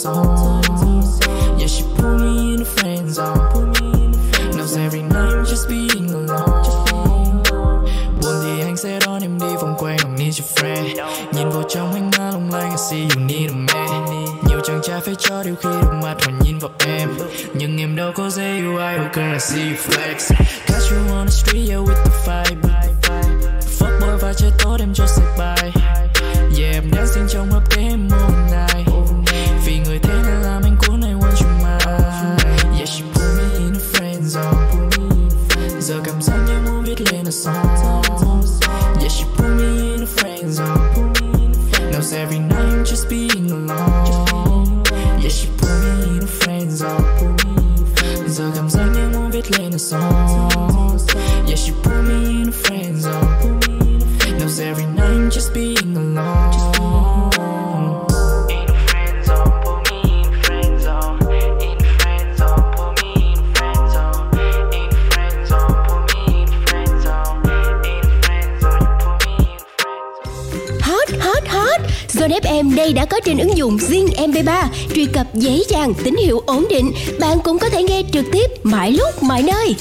song. 0.00 0.62
Yeah, 1.58 1.68
she 1.68 1.82
put 1.96 2.20
me 2.20 2.54
in 2.54 2.58
the 2.58 2.64
friend 2.64 3.08
zone. 3.08 3.72
Knows 4.56 4.76
every 4.76 5.02
night 5.02 5.44
just 5.44 5.68
being 5.68 6.08
alone. 6.08 7.42
Buồn 8.22 8.34
thì 8.42 8.60
anh 8.60 8.76
sẽ 8.76 8.98
đón 9.06 9.20
em 9.22 9.38
đi 9.38 9.46
vòng 9.60 9.74
quanh 9.78 9.96
lòng 10.02 10.16
need 10.16 10.40
your 10.40 10.50
friend. 10.56 10.84
Nhìn 11.32 11.50
vào 11.50 11.62
trong 11.68 11.92
anh 11.92 12.10
mắt 12.10 12.30
lung 12.32 12.50
lanh, 12.52 12.70
I 12.70 12.76
see 12.76 13.00
you 13.00 13.20
need 13.20 13.50
a 13.50 13.54
man. 13.54 14.24
Nhiều 14.48 14.60
chàng 14.64 14.80
trai 14.82 15.00
phải 15.00 15.14
cho 15.18 15.42
điều 15.42 15.54
khi 15.54 15.68
đôi 15.82 15.94
mắt 16.02 16.14
họ 16.24 16.32
nhìn 16.44 16.58
vào 16.58 16.70
em. 16.86 17.08
Nhưng 17.54 17.80
em 17.80 17.96
đâu 17.96 18.12
có 18.16 18.30
dễ 18.30 18.54
yêu 18.56 18.78
ai, 18.78 18.98
oh 18.98 19.12
girl 19.14 19.32
I 19.32 19.38
see 19.38 19.68
you 19.68 19.76
flex. 19.88 20.34
Catch 20.66 20.92
you 20.92 21.16
on 21.16 21.26
the 21.26 21.32
street, 21.32 21.68
yeah, 21.70 21.82
with 21.84 22.04
the 22.04 22.10
vibe. 22.26 22.70
Fuck 23.78 24.00
boy 24.00 24.16
và 24.20 24.32
chơi 24.32 24.50
tốt 24.58 24.76
em 24.80 24.94
cho 24.94 25.06
mọi 79.30 79.42
nơi. 79.42 79.76